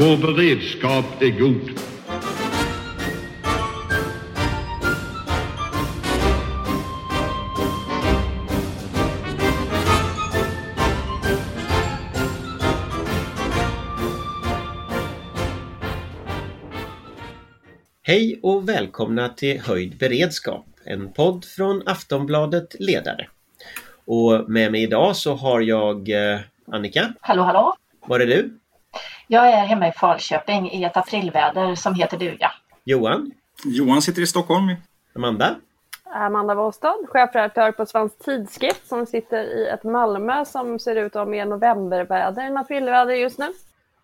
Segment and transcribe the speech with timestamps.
[0.00, 1.70] Vår beredskap är god.
[18.02, 23.28] Hej och välkomna till Höjd beredskap, en podd från Aftonbladet Ledare.
[24.04, 27.14] Och med mig idag så har jag eh, Annika.
[27.20, 27.74] Hallå hallå!
[28.06, 28.59] Var är du?
[29.32, 32.52] Jag är hemma i Falköping i ett aprilväder som heter duga.
[32.84, 33.30] Johan?
[33.64, 34.76] Johan sitter i Stockholm.
[35.14, 35.56] Amanda?
[36.14, 41.20] Amanda Wåstad, chefredaktör på Svensk Tidskrift som sitter i ett Malmö som ser ut att
[41.20, 43.46] ha mer novemberväder än aprilväder just nu.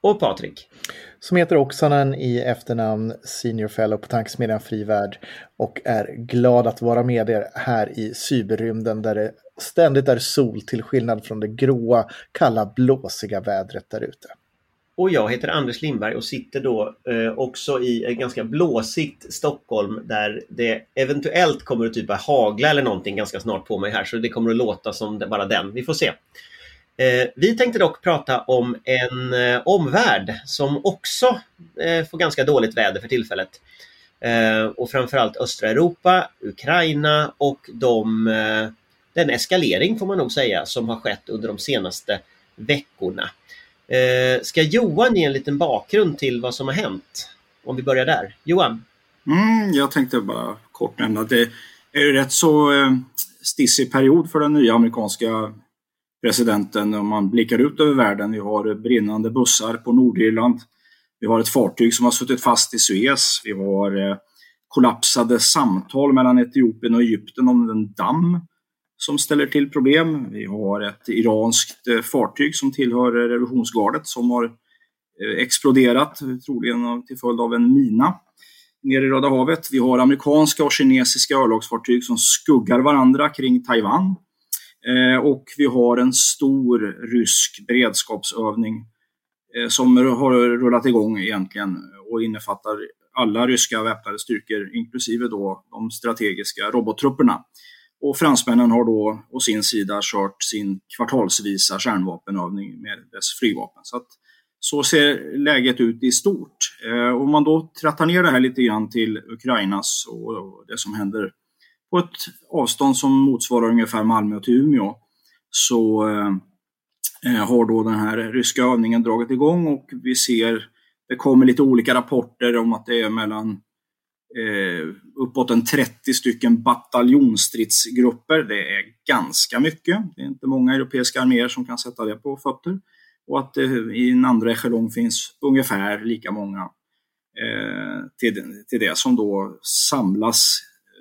[0.00, 0.68] Och Patrik?
[1.20, 5.18] Som heter Oksanen i efternamn, Senior Fellow på Tankesmedjan Frivärd
[5.56, 10.60] och är glad att vara med er här i cyberrymden där det ständigt är sol
[10.60, 14.28] till skillnad från det gråa, kalla, blåsiga vädret där ute.
[14.96, 20.00] Och jag heter Anders Lindberg och sitter då eh, också i ett ganska blåsigt Stockholm
[20.05, 24.17] där det eventuellt kommer att typ hagla eller någonting ganska snart på mig här så
[24.17, 25.72] det kommer att låta som bara den.
[25.72, 26.12] Vi får se.
[26.97, 31.41] Eh, vi tänkte dock prata om en eh, omvärld som också
[31.80, 33.61] eh, får ganska dåligt väder för tillfället.
[34.20, 38.69] Eh, och framförallt östra Europa, Ukraina och de, eh,
[39.12, 42.20] den eskalering får man nog säga som har skett under de senaste
[42.55, 43.30] veckorna.
[43.89, 47.31] Eh, ska Johan ge en liten bakgrund till vad som har hänt?
[47.65, 48.37] Om vi börjar där.
[48.45, 48.84] Johan?
[49.27, 51.51] Mm, jag tänkte bara kort nämna att det
[51.92, 52.97] är rätt så eh,
[53.42, 55.55] stissig period för den nya amerikanska
[56.23, 58.33] presidenten om man blickar ut över världen.
[58.33, 60.61] Vi har brinnande bussar på Nordirland.
[61.20, 63.41] Vi har ett fartyg som har suttit fast i Suez.
[63.45, 64.17] Vi har eh,
[64.69, 68.41] kollapsade samtal mellan Etiopien och Egypten om en damm
[68.97, 70.30] som ställer till problem.
[70.33, 77.06] Vi har ett iranskt eh, fartyg som tillhör eh, revolutionsgardet som har eh, exploderat, troligen
[77.06, 78.14] till följd av en mina
[78.83, 79.68] nere i Röda havet.
[79.73, 84.17] Vi har amerikanska och kinesiska örlogsfartyg som skuggar varandra kring Taiwan.
[85.23, 86.78] Och vi har en stor
[87.13, 88.84] rysk beredskapsövning
[89.68, 91.77] som har rullat igång egentligen
[92.11, 92.77] och innefattar
[93.13, 97.45] alla ryska väpnade styrkor inklusive då de strategiska robottrupperna.
[98.01, 103.80] Och fransmännen har då å sin sida kört sin kvartalsvisa kärnvapenövning med dess flygvapen.
[103.83, 104.07] Så, att,
[104.61, 106.57] så ser läget ut i stort.
[106.86, 110.95] Eh, om man då trattar ner det här lite grann till Ukrainas och det som
[110.95, 111.33] händer
[111.90, 112.17] på ett
[112.51, 114.95] avstånd som motsvarar ungefär Malmö till Umeå
[115.51, 116.33] så eh,
[117.27, 120.68] eh har då den här ryska övningen dragit igång och vi ser
[121.08, 123.61] det kommer lite olika rapporter om att det är mellan
[124.36, 124.89] eh,
[125.23, 128.43] uppåt en 30 stycken bataljonstridsgrupper.
[128.43, 129.99] Det är ganska mycket.
[130.17, 132.81] Det är inte många europeiska arméer som kan sätta det på fötter.
[133.26, 136.61] Och att det i en andra echelong finns ungefär lika många
[137.41, 139.58] eh, till, till det som då
[139.91, 140.58] samlas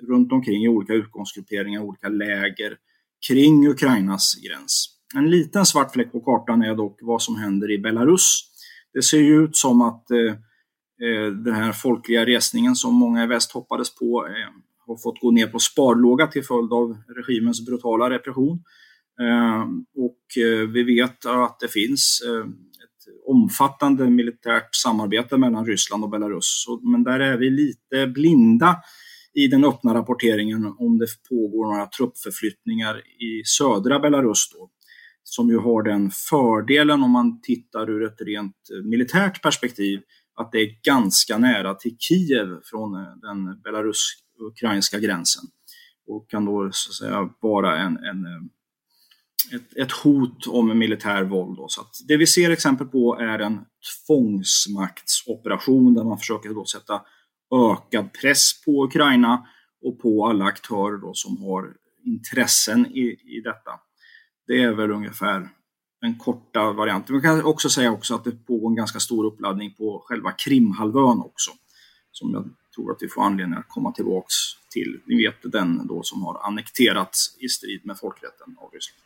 [0.08, 2.76] runt omkring i olika utgångsgrupperingar, olika läger
[3.28, 4.88] kring Ukrainas gräns.
[5.14, 8.42] En liten svart fläck på kartan är dock vad som händer i Belarus.
[8.92, 10.36] Det ser ju ut som att eh, Eh,
[11.02, 14.52] Eh, den här folkliga resningen som många i väst hoppades på eh,
[14.86, 18.62] har fått gå ner på sparlåga till följd av regimens brutala repression.
[19.20, 19.62] Eh,
[19.96, 20.20] och
[20.74, 22.22] vi vet att det finns
[22.84, 26.66] ett omfattande militärt samarbete mellan Ryssland och Belarus.
[26.82, 28.76] Men där är vi lite blinda
[29.34, 34.70] i den öppna rapporteringen om det pågår några truppförflyttningar i södra Belarus då,
[35.22, 40.00] som ju har den fördelen om man tittar ur ett rent militärt perspektiv
[40.36, 45.44] att det är ganska nära till Kiev från eh, den belarus-ukrainska gränsen
[46.06, 48.42] och kan då så att säga vara en, en eh,
[49.54, 51.56] ett, ett, hot om militär våld.
[51.56, 51.68] Då.
[51.68, 53.60] Så det vi ser exempel på är en
[54.06, 57.02] tvångsmaktsoperation där man försöker då sätta
[57.72, 59.46] ökad press på Ukraina
[59.82, 63.00] och på alla aktörer då som har intressen i,
[63.36, 63.70] i detta.
[64.46, 65.48] Det är väl ungefär
[66.06, 67.14] den korta varianten.
[67.14, 71.20] Man kan också säga också att det pågår en ganska stor uppladdning på själva Krimhalvön
[71.20, 71.50] också.
[72.12, 74.34] Som jag tror att vi får anledning att komma tillbaks
[74.70, 75.00] till.
[75.04, 79.02] Ni vet den då som har annekterats i strid med folkrätten av Ryssland.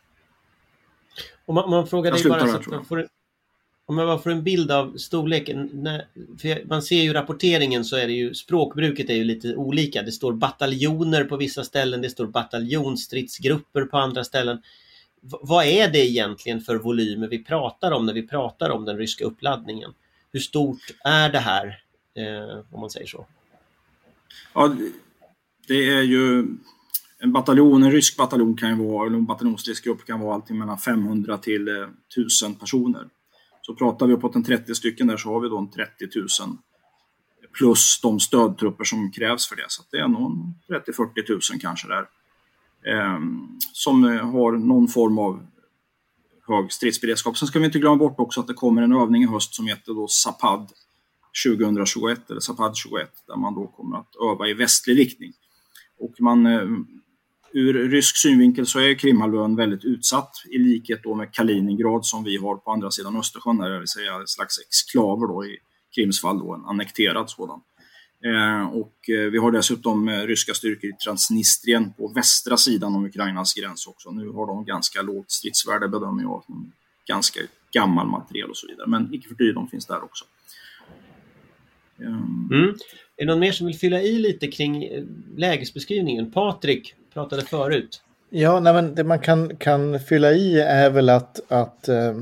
[1.45, 3.07] Om man, man frågar dig bara så att man får,
[3.85, 5.69] om man bara får en bild av storleken.
[5.73, 6.07] När,
[6.67, 10.01] man ser ju rapporteringen så är det ju språkbruket är ju lite olika.
[10.01, 14.61] Det står bataljoner på vissa ställen, det står bataljonstridsgrupper på andra ställen
[15.21, 19.25] vad är det egentligen för volymer vi pratar om när vi pratar om den ryska
[19.25, 19.93] uppladdningen?
[20.31, 21.67] Hur stort är det här,
[22.15, 23.25] eh, om man säger så?
[24.53, 24.75] Ja,
[25.67, 26.47] det är ju
[27.19, 30.77] en bataljon, en rysk bataljon kan ju vara, eller en bataljonsstridsgrupp kan vara allting mellan
[30.77, 33.07] 500 till eh, 1000 personer.
[33.61, 36.27] Så pratar vi uppåt en 30 stycken där så har vi då en 30 000
[37.57, 39.65] plus de stödtrupper som krävs för det.
[39.67, 42.05] Så det är nog 30-40 000 kanske där.
[42.85, 45.47] Ehm, eh, som har någon form av
[46.47, 47.37] hög stridsberedskap.
[47.37, 49.67] Sen ska vi inte glömma bort också att det kommer en övning i höst som
[49.67, 50.71] heter då Zapad
[51.45, 55.33] 2021 eller Zapad 21 där man då kommer att öva i västlig riktning.
[55.99, 56.67] Och man, eh,
[57.53, 62.37] ur rysk synvinkel så är Krimhalvön väldigt utsatt i likhet då med Kaliningrad som vi
[62.37, 65.57] har på andra sidan Östersjön, där, det vill säga en slags exklaver då i
[65.95, 67.61] Krims fall, då, en annekterad sådan.
[68.25, 73.05] Eh, och eh, vi har dessutom eh, ryska styrkor i Transnistrien på västra sidan om
[73.05, 74.11] Ukrainas gräns också.
[74.11, 76.43] Nu har de ganska lågt stridsvärde bedömer jag,
[77.07, 77.39] ganska
[77.73, 80.25] gammal materiel och så vidare, men icke förty, de finns där också.
[81.99, 82.75] Mm.
[83.17, 84.89] Är det någon mer som vill fylla i lite kring
[85.37, 86.31] lägesbeskrivningen?
[86.31, 88.03] Patrik pratade förut.
[88.29, 92.21] Ja, nej, men det man kan, kan fylla i är väl att, att eh,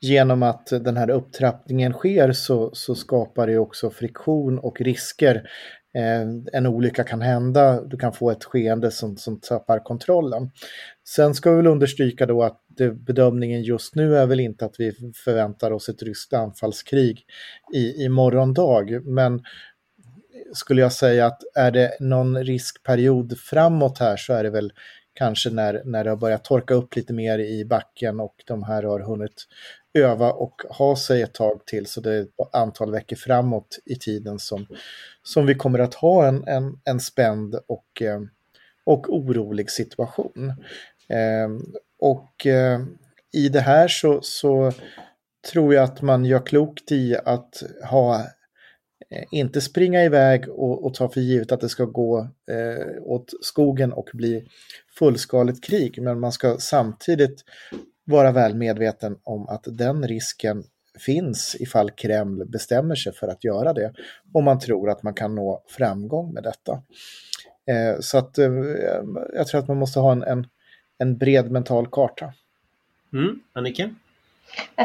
[0.00, 5.50] genom att den här upptrappningen sker så, så skapar det också friktion och risker.
[5.94, 10.50] Eh, en olycka kan hända, du kan få ett skeende som, som tappar kontrollen.
[11.08, 14.74] Sen ska vi väl understryka då att det, bedömningen just nu är väl inte att
[14.80, 17.24] vi förväntar oss ett ryskt anfallskrig
[17.74, 19.42] i, i morgondag, men
[20.52, 24.72] skulle jag säga att är det någon riskperiod framåt här så är det väl
[25.14, 28.82] kanske när, när det har börjat torka upp lite mer i backen och de här
[28.82, 29.46] har hunnit
[29.94, 31.86] öva och ha sig ett tag till.
[31.86, 34.66] Så det är ett antal veckor framåt i tiden som,
[35.22, 38.20] som vi kommer att ha en, en, en spänd och, eh,
[38.84, 40.52] och orolig situation.
[41.08, 42.80] Ehm, och eh,
[43.32, 44.72] i det här så, så
[45.52, 48.20] tror jag att man gör klokt i att ha
[49.10, 52.18] eh, inte springa iväg och, och ta för givet att det ska gå
[52.50, 54.46] eh, åt skogen och bli
[54.98, 57.44] fullskaligt krig, men man ska samtidigt
[58.10, 60.64] vara väl medveten om att den risken
[60.98, 63.92] finns ifall Kreml bestämmer sig för att göra det
[64.34, 66.72] och man tror att man kan nå framgång med detta.
[67.66, 68.50] Eh, så att eh,
[69.34, 70.46] jag tror att man måste ha en, en,
[70.98, 72.32] en bred mental karta.
[73.12, 73.40] Mm.
[73.52, 73.90] Annika?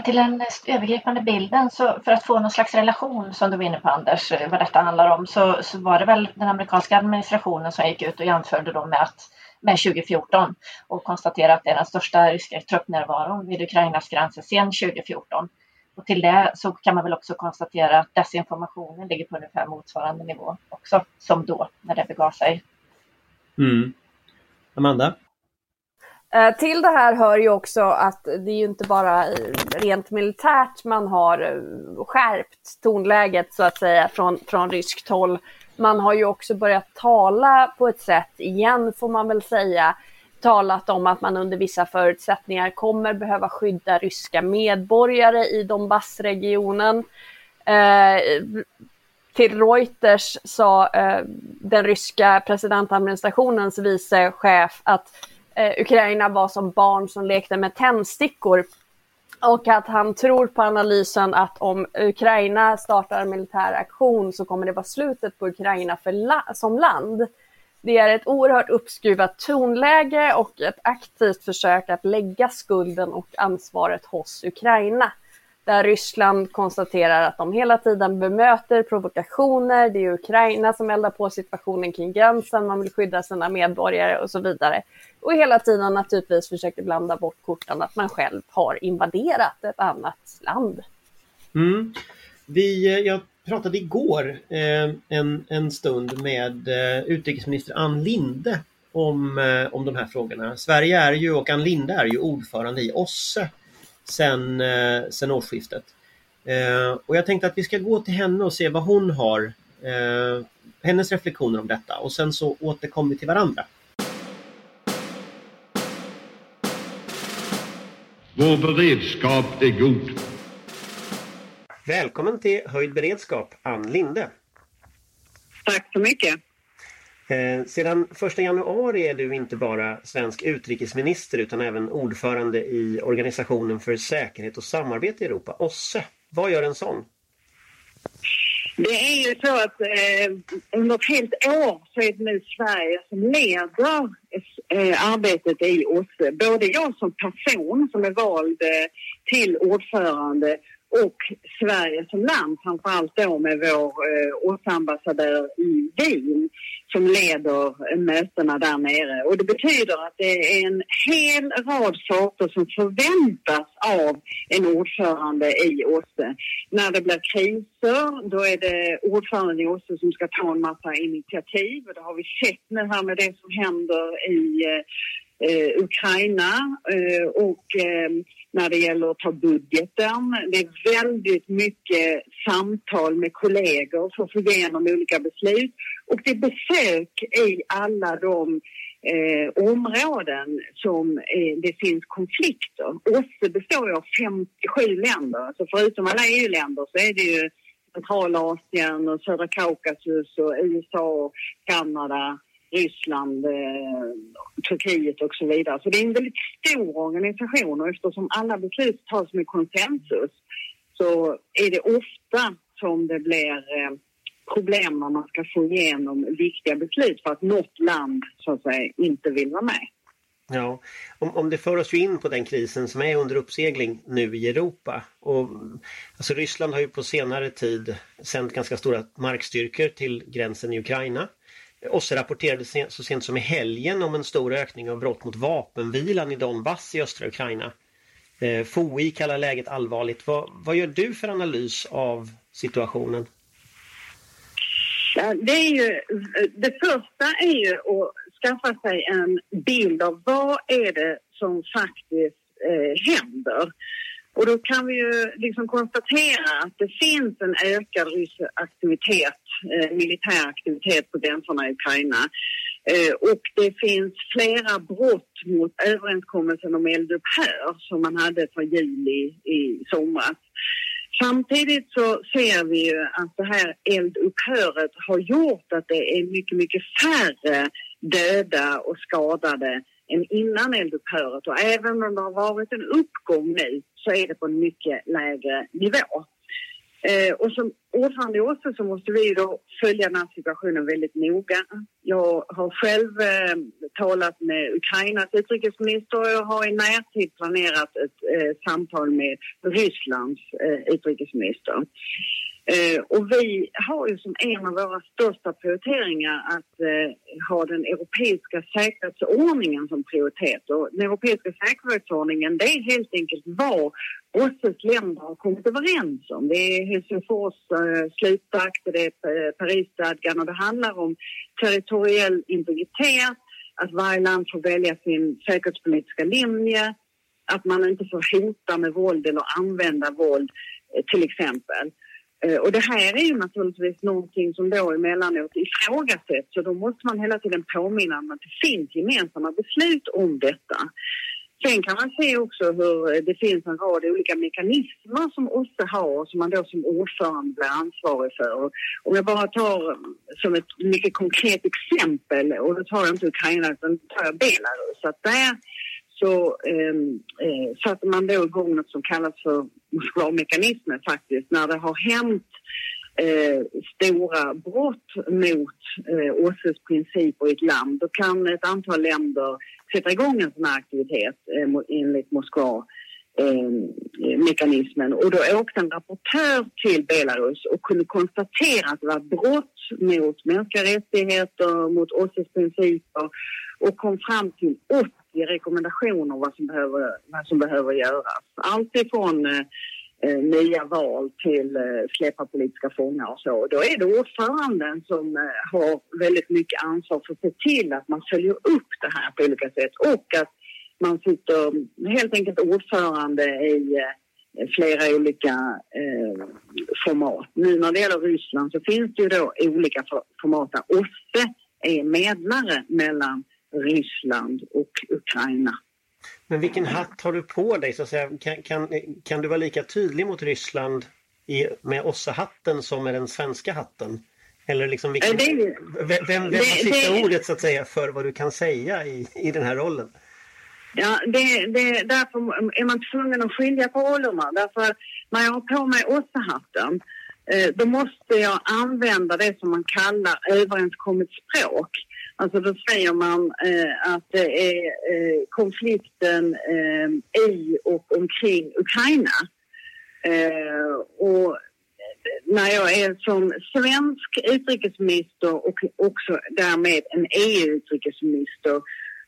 [0.05, 3.79] Till den övergripande bilden, så för att få någon slags relation som du var inne
[3.79, 7.87] på Anders, vad detta handlar om, så, så var det väl den amerikanska administrationen som
[7.87, 9.29] gick ut och jämförde då med att
[9.65, 10.55] med 2014
[10.87, 15.49] och konstatera att det är den största ryska truppnärvaron vid Ukrainas gränser sedan 2014.
[15.95, 20.23] Och till det så kan man väl också konstatera att desinformationen ligger på ungefär motsvarande
[20.23, 22.63] nivå också som då när det begav sig.
[23.57, 23.93] Mm.
[24.73, 25.15] Amanda?
[26.33, 29.25] Eh, till det här hör ju också att det är ju inte bara
[29.81, 35.39] rent militärt man har eh, skärpt tonläget så att säga från, från ryskt håll
[35.77, 39.95] man har ju också börjat tala på ett sätt, igen får man väl säga,
[40.39, 47.03] talat om att man under vissa förutsättningar kommer behöva skydda ryska medborgare i Donbassregionen.
[47.65, 48.21] Eh,
[49.33, 51.21] till Reuters sa eh,
[51.61, 55.07] den ryska presidentadministrationens vice chef att
[55.55, 58.65] eh, Ukraina var som barn som lekte med tändstickor
[59.47, 64.65] och att han tror på analysen att om Ukraina startar en militär aktion så kommer
[64.65, 67.27] det vara slutet på Ukraina la som land.
[67.81, 74.05] Det är ett oerhört uppskruvat tonläge och ett aktivt försök att lägga skulden och ansvaret
[74.05, 75.11] hos Ukraina
[75.65, 79.89] där Ryssland konstaterar att de hela tiden bemöter provokationer.
[79.89, 84.31] Det är Ukraina som eldar på situationen kring gränsen, man vill skydda sina medborgare och
[84.31, 84.81] så vidare.
[85.19, 90.39] Och hela tiden naturligtvis försöker blanda bort korten att man själv har invaderat ett annat
[90.41, 90.79] land.
[91.55, 91.93] Mm.
[92.45, 98.59] Vi, eh, jag pratade igår eh, en, en stund med eh, utrikesminister Ann Linde
[98.91, 100.57] om, eh, om de här frågorna.
[100.57, 103.49] Sverige är ju och Ann Linde är ju ordförande i OSSE
[104.09, 105.83] sen, eh, sen årsskiftet.
[106.45, 109.53] Eh, och jag tänkte att vi ska gå till henne och se vad hon har,
[109.81, 110.45] eh,
[110.81, 113.65] hennes reflektioner om detta och sen så återkommer vi till varandra.
[118.33, 120.19] Vår beredskap är god.
[121.87, 124.29] Välkommen till Höjd beredskap, Ann Linde.
[125.65, 126.39] Tack så mycket.
[127.27, 133.79] Eh, sedan 1 januari är du inte bara svensk utrikesminister utan även ordförande i Organisationen
[133.79, 136.03] för säkerhet och samarbete i Europa, OSSE.
[136.29, 137.05] Vad gör en sån?
[138.77, 142.99] Det är ju så att eh, under ett helt år så är det nu Sverige
[143.09, 144.09] som leder
[144.69, 146.31] eh, arbetet i OSSE.
[146.31, 148.87] Både jag som person som är vald eh,
[149.25, 150.57] till ordförande
[150.89, 151.17] och
[151.59, 156.49] Sverige som land, framförallt då med vår eh, OSSE-ambassadör i Wien
[156.91, 159.23] som leder mötena där nere.
[159.27, 163.67] Och det betyder att det är en hel rad saker som förväntas
[164.01, 164.13] av
[164.49, 166.35] en ordförande i OSSE.
[166.69, 170.93] När det blir kriser, då är det ordföranden i OSSE som ska ta en massa
[170.93, 171.77] initiativ.
[171.87, 174.05] Och det har vi sett nu här med det som händer
[174.37, 174.81] i eh,
[175.39, 176.77] Eh, Ukraina.
[176.93, 178.09] Eh, och eh,
[178.57, 180.21] när det gäller att ta budgeten.
[180.51, 185.73] Det är väldigt mycket samtal med kollegor för att få igenom olika beslut.
[186.07, 187.13] Och det är besök
[187.49, 188.61] i alla de
[189.13, 192.89] eh, områden som eh, det finns konflikter.
[193.15, 195.39] OSSE består ju av 57 länder.
[195.39, 197.49] Alltså förutom alla EU-länder så är det ju
[197.93, 201.31] Centralasien och södra Kaukasus och USA,
[201.65, 202.39] Kanada,
[202.75, 204.07] Ryssland, eh,
[204.69, 205.79] Turkiet och så vidare.
[205.83, 210.31] Så det är en väldigt stor organisation och eftersom alla beslut tas med konsensus
[210.93, 213.91] så är det ofta som det blir eh,
[214.53, 218.91] problem när man ska få igenom viktiga beslut för att något land så att säga
[218.97, 219.87] inte vill vara med.
[220.51, 220.81] Ja,
[221.19, 224.35] om, om det för oss ju in på den krisen som är under uppsegling nu
[224.37, 225.03] i Europa.
[225.19, 225.49] Och,
[226.17, 231.29] alltså Ryssland har ju på senare tid sänt ganska stora markstyrkor till gränsen i Ukraina.
[231.89, 236.31] OSSE rapporterade så sent som i helgen om en stor ökning av brott mot vapenvilan
[236.31, 237.71] i Donbass i östra Ukraina.
[238.39, 240.27] Eh, FOI kallar läget allvarligt.
[240.27, 243.25] Vad, vad gör du för analys av situationen?
[245.15, 246.01] Ja, det, är ju,
[246.57, 252.45] det första är ju att skaffa sig en bild av vad är det som faktiskt
[252.69, 253.71] eh, händer.
[254.35, 259.41] Och då kan vi ju liksom konstatera att det finns en ökad rysk aktivitet,
[259.73, 262.21] eh, militär aktivitet på gränserna i Ukraina.
[262.93, 269.23] Eh, och det finns flera brott mot överenskommelsen om eldupphör som man hade för juli
[269.57, 270.39] i somras.
[271.23, 276.57] Samtidigt så ser vi ju att det här eldupphöret har gjort att det är mycket,
[276.57, 277.69] mycket färre
[278.01, 279.81] döda och skadade
[280.13, 284.35] än innan eldupphöret och även om det har varit en uppgång nu så är det
[284.35, 286.25] på en mycket lägre nivå.
[287.09, 291.15] Eh, och som ordförande i OSSE så måste vi då följa den här situationen väldigt
[291.15, 291.61] noga.
[292.01, 293.55] Jag har själv eh,
[293.99, 300.41] talat med Ukrainas utrikesminister och jag har i närtid planerat ett eh, samtal med Rysslands
[300.65, 301.75] eh, utrikesminister.
[302.73, 307.09] Eh, och vi har ju som en av våra största prioriteringar att eh,
[307.49, 310.69] ha den europeiska säkerhetsordningen som prioritet.
[310.69, 313.91] Och den europeiska säkerhetsordningen det är helt enkelt vad
[314.41, 316.47] OSSEs länder har kommit överens om.
[316.47, 321.15] Det är Helsingfors eh, slutakt, det är eh, Parisstadgan och det handlar om
[321.63, 323.37] territoriell integritet,
[323.75, 326.95] att varje land får välja sin säkerhetspolitiska linje,
[327.53, 330.49] att man inte får hota med våld eller använda våld
[330.95, 331.91] eh, till exempel.
[332.43, 337.01] Eh, och det här är ju naturligtvis någonting som då emellanåt ifrågasätts så då måste
[337.07, 340.77] man hela tiden påminna om att det finns gemensamma beslut om detta.
[341.63, 345.85] Sen kan man se också hur eh, det finns en rad olika mekanismer som OSSE
[345.95, 348.53] har som man då som ordförande blir ansvarig för.
[349.03, 349.97] Om jag bara tar eh,
[350.37, 354.99] som ett mycket konkret exempel, och då tar jag inte Ukraina utan tar jag Belarus,
[355.03, 355.51] att där
[356.19, 361.77] så ehm, eh, satte man då igång något som kallas för Moskvamekanismen faktiskt när det
[361.77, 362.47] har hänt
[363.15, 363.61] eh,
[363.95, 365.79] stora brott mot
[366.13, 367.99] eh, OSSEs principer i ett land.
[367.99, 369.57] Då kan ett antal länder
[369.95, 372.85] sätta igång en sån här aktivitet eh, enligt Moskva
[373.39, 373.83] ehm,
[374.23, 379.19] eh, mekanismen och då åkte en rapportör till Belarus och kunde konstatera att det var
[379.19, 383.29] brott mot mänskliga rättigheter, mot OSSEs principer
[383.79, 385.09] och kom fram till 80
[385.43, 388.43] rekommendationer vad som behöver, vad som behöver göras.
[388.55, 389.61] Allt ifrån eh,
[390.23, 391.81] eh, nya val till eh,
[392.17, 393.67] släppa politiska fångar och så.
[393.67, 398.07] Då är det ordföranden som eh, har väldigt mycket ansvar för att se till att
[398.07, 400.51] man följer upp det här på olika sätt och att
[400.99, 401.71] man sitter
[402.09, 406.45] helt enkelt ordförande i eh, flera olika eh,
[407.07, 407.47] format.
[407.53, 410.03] Nu när det gäller Ryssland så finns det ju då olika
[410.41, 413.43] format där OSSE är medlare mellan
[413.83, 415.77] Ryssland och Ukraina.
[416.47, 417.93] Men vilken hatt har du på dig?
[417.93, 418.29] Så att säga?
[418.39, 418.87] Kan, kan,
[419.23, 421.05] kan du vara lika tydlig mot Ryssland
[421.47, 424.19] i, med OSSE-hatten som med den svenska hatten?
[424.67, 428.09] Eller liksom vilken, det, vem, vem det, har sista det, ordet så att säga för
[428.09, 430.09] vad du kan säga i, i den här rollen?
[430.95, 432.39] Ja, det, det, därför
[432.79, 434.51] är man tvungen att skilja på rollerna.
[434.51, 434.95] Därför
[435.29, 436.99] när jag har på mig OSSE-hatten
[437.51, 441.89] eh, då måste jag använda det som man kallar överenskommet språk.
[442.37, 447.09] Alltså då säger man eh, att det är eh, konflikten eh,
[447.51, 449.37] i och omkring Ukraina.
[450.23, 451.57] Eh, och
[452.45, 458.81] när jag är som svensk utrikesminister och också därmed en EU-utrikesminister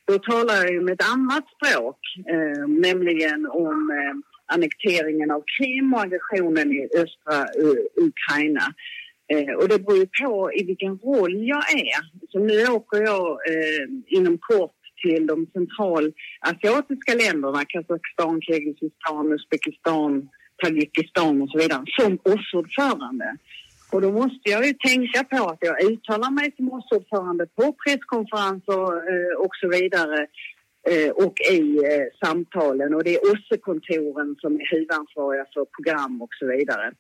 [0.05, 4.15] då talar jag ju med ett annat språk, eh, nämligen om eh,
[4.55, 8.73] annekteringen av Krim och aggressionen i östra uh, Ukraina.
[9.33, 12.01] Eh, och det beror ju på i vilken roll jag är.
[12.31, 14.71] Så nu åker jag eh, inom kort
[15.03, 20.29] till de centralasiatiska länderna, Kazakstan, Kirgizistan, Uzbekistan,
[20.63, 23.37] Tadzjikistan och så vidare, som OSSE-ordförande.
[23.91, 28.83] Och då måste jag ju tänka på att jag uttalar mig som OSSE-ordförande på presskonferenser
[29.11, 30.27] eh, och så vidare
[30.91, 36.29] Eh, och i eh, samtalen och det är OSSE-kontoren som är huvudansvariga för program och
[36.39, 36.91] så vidare.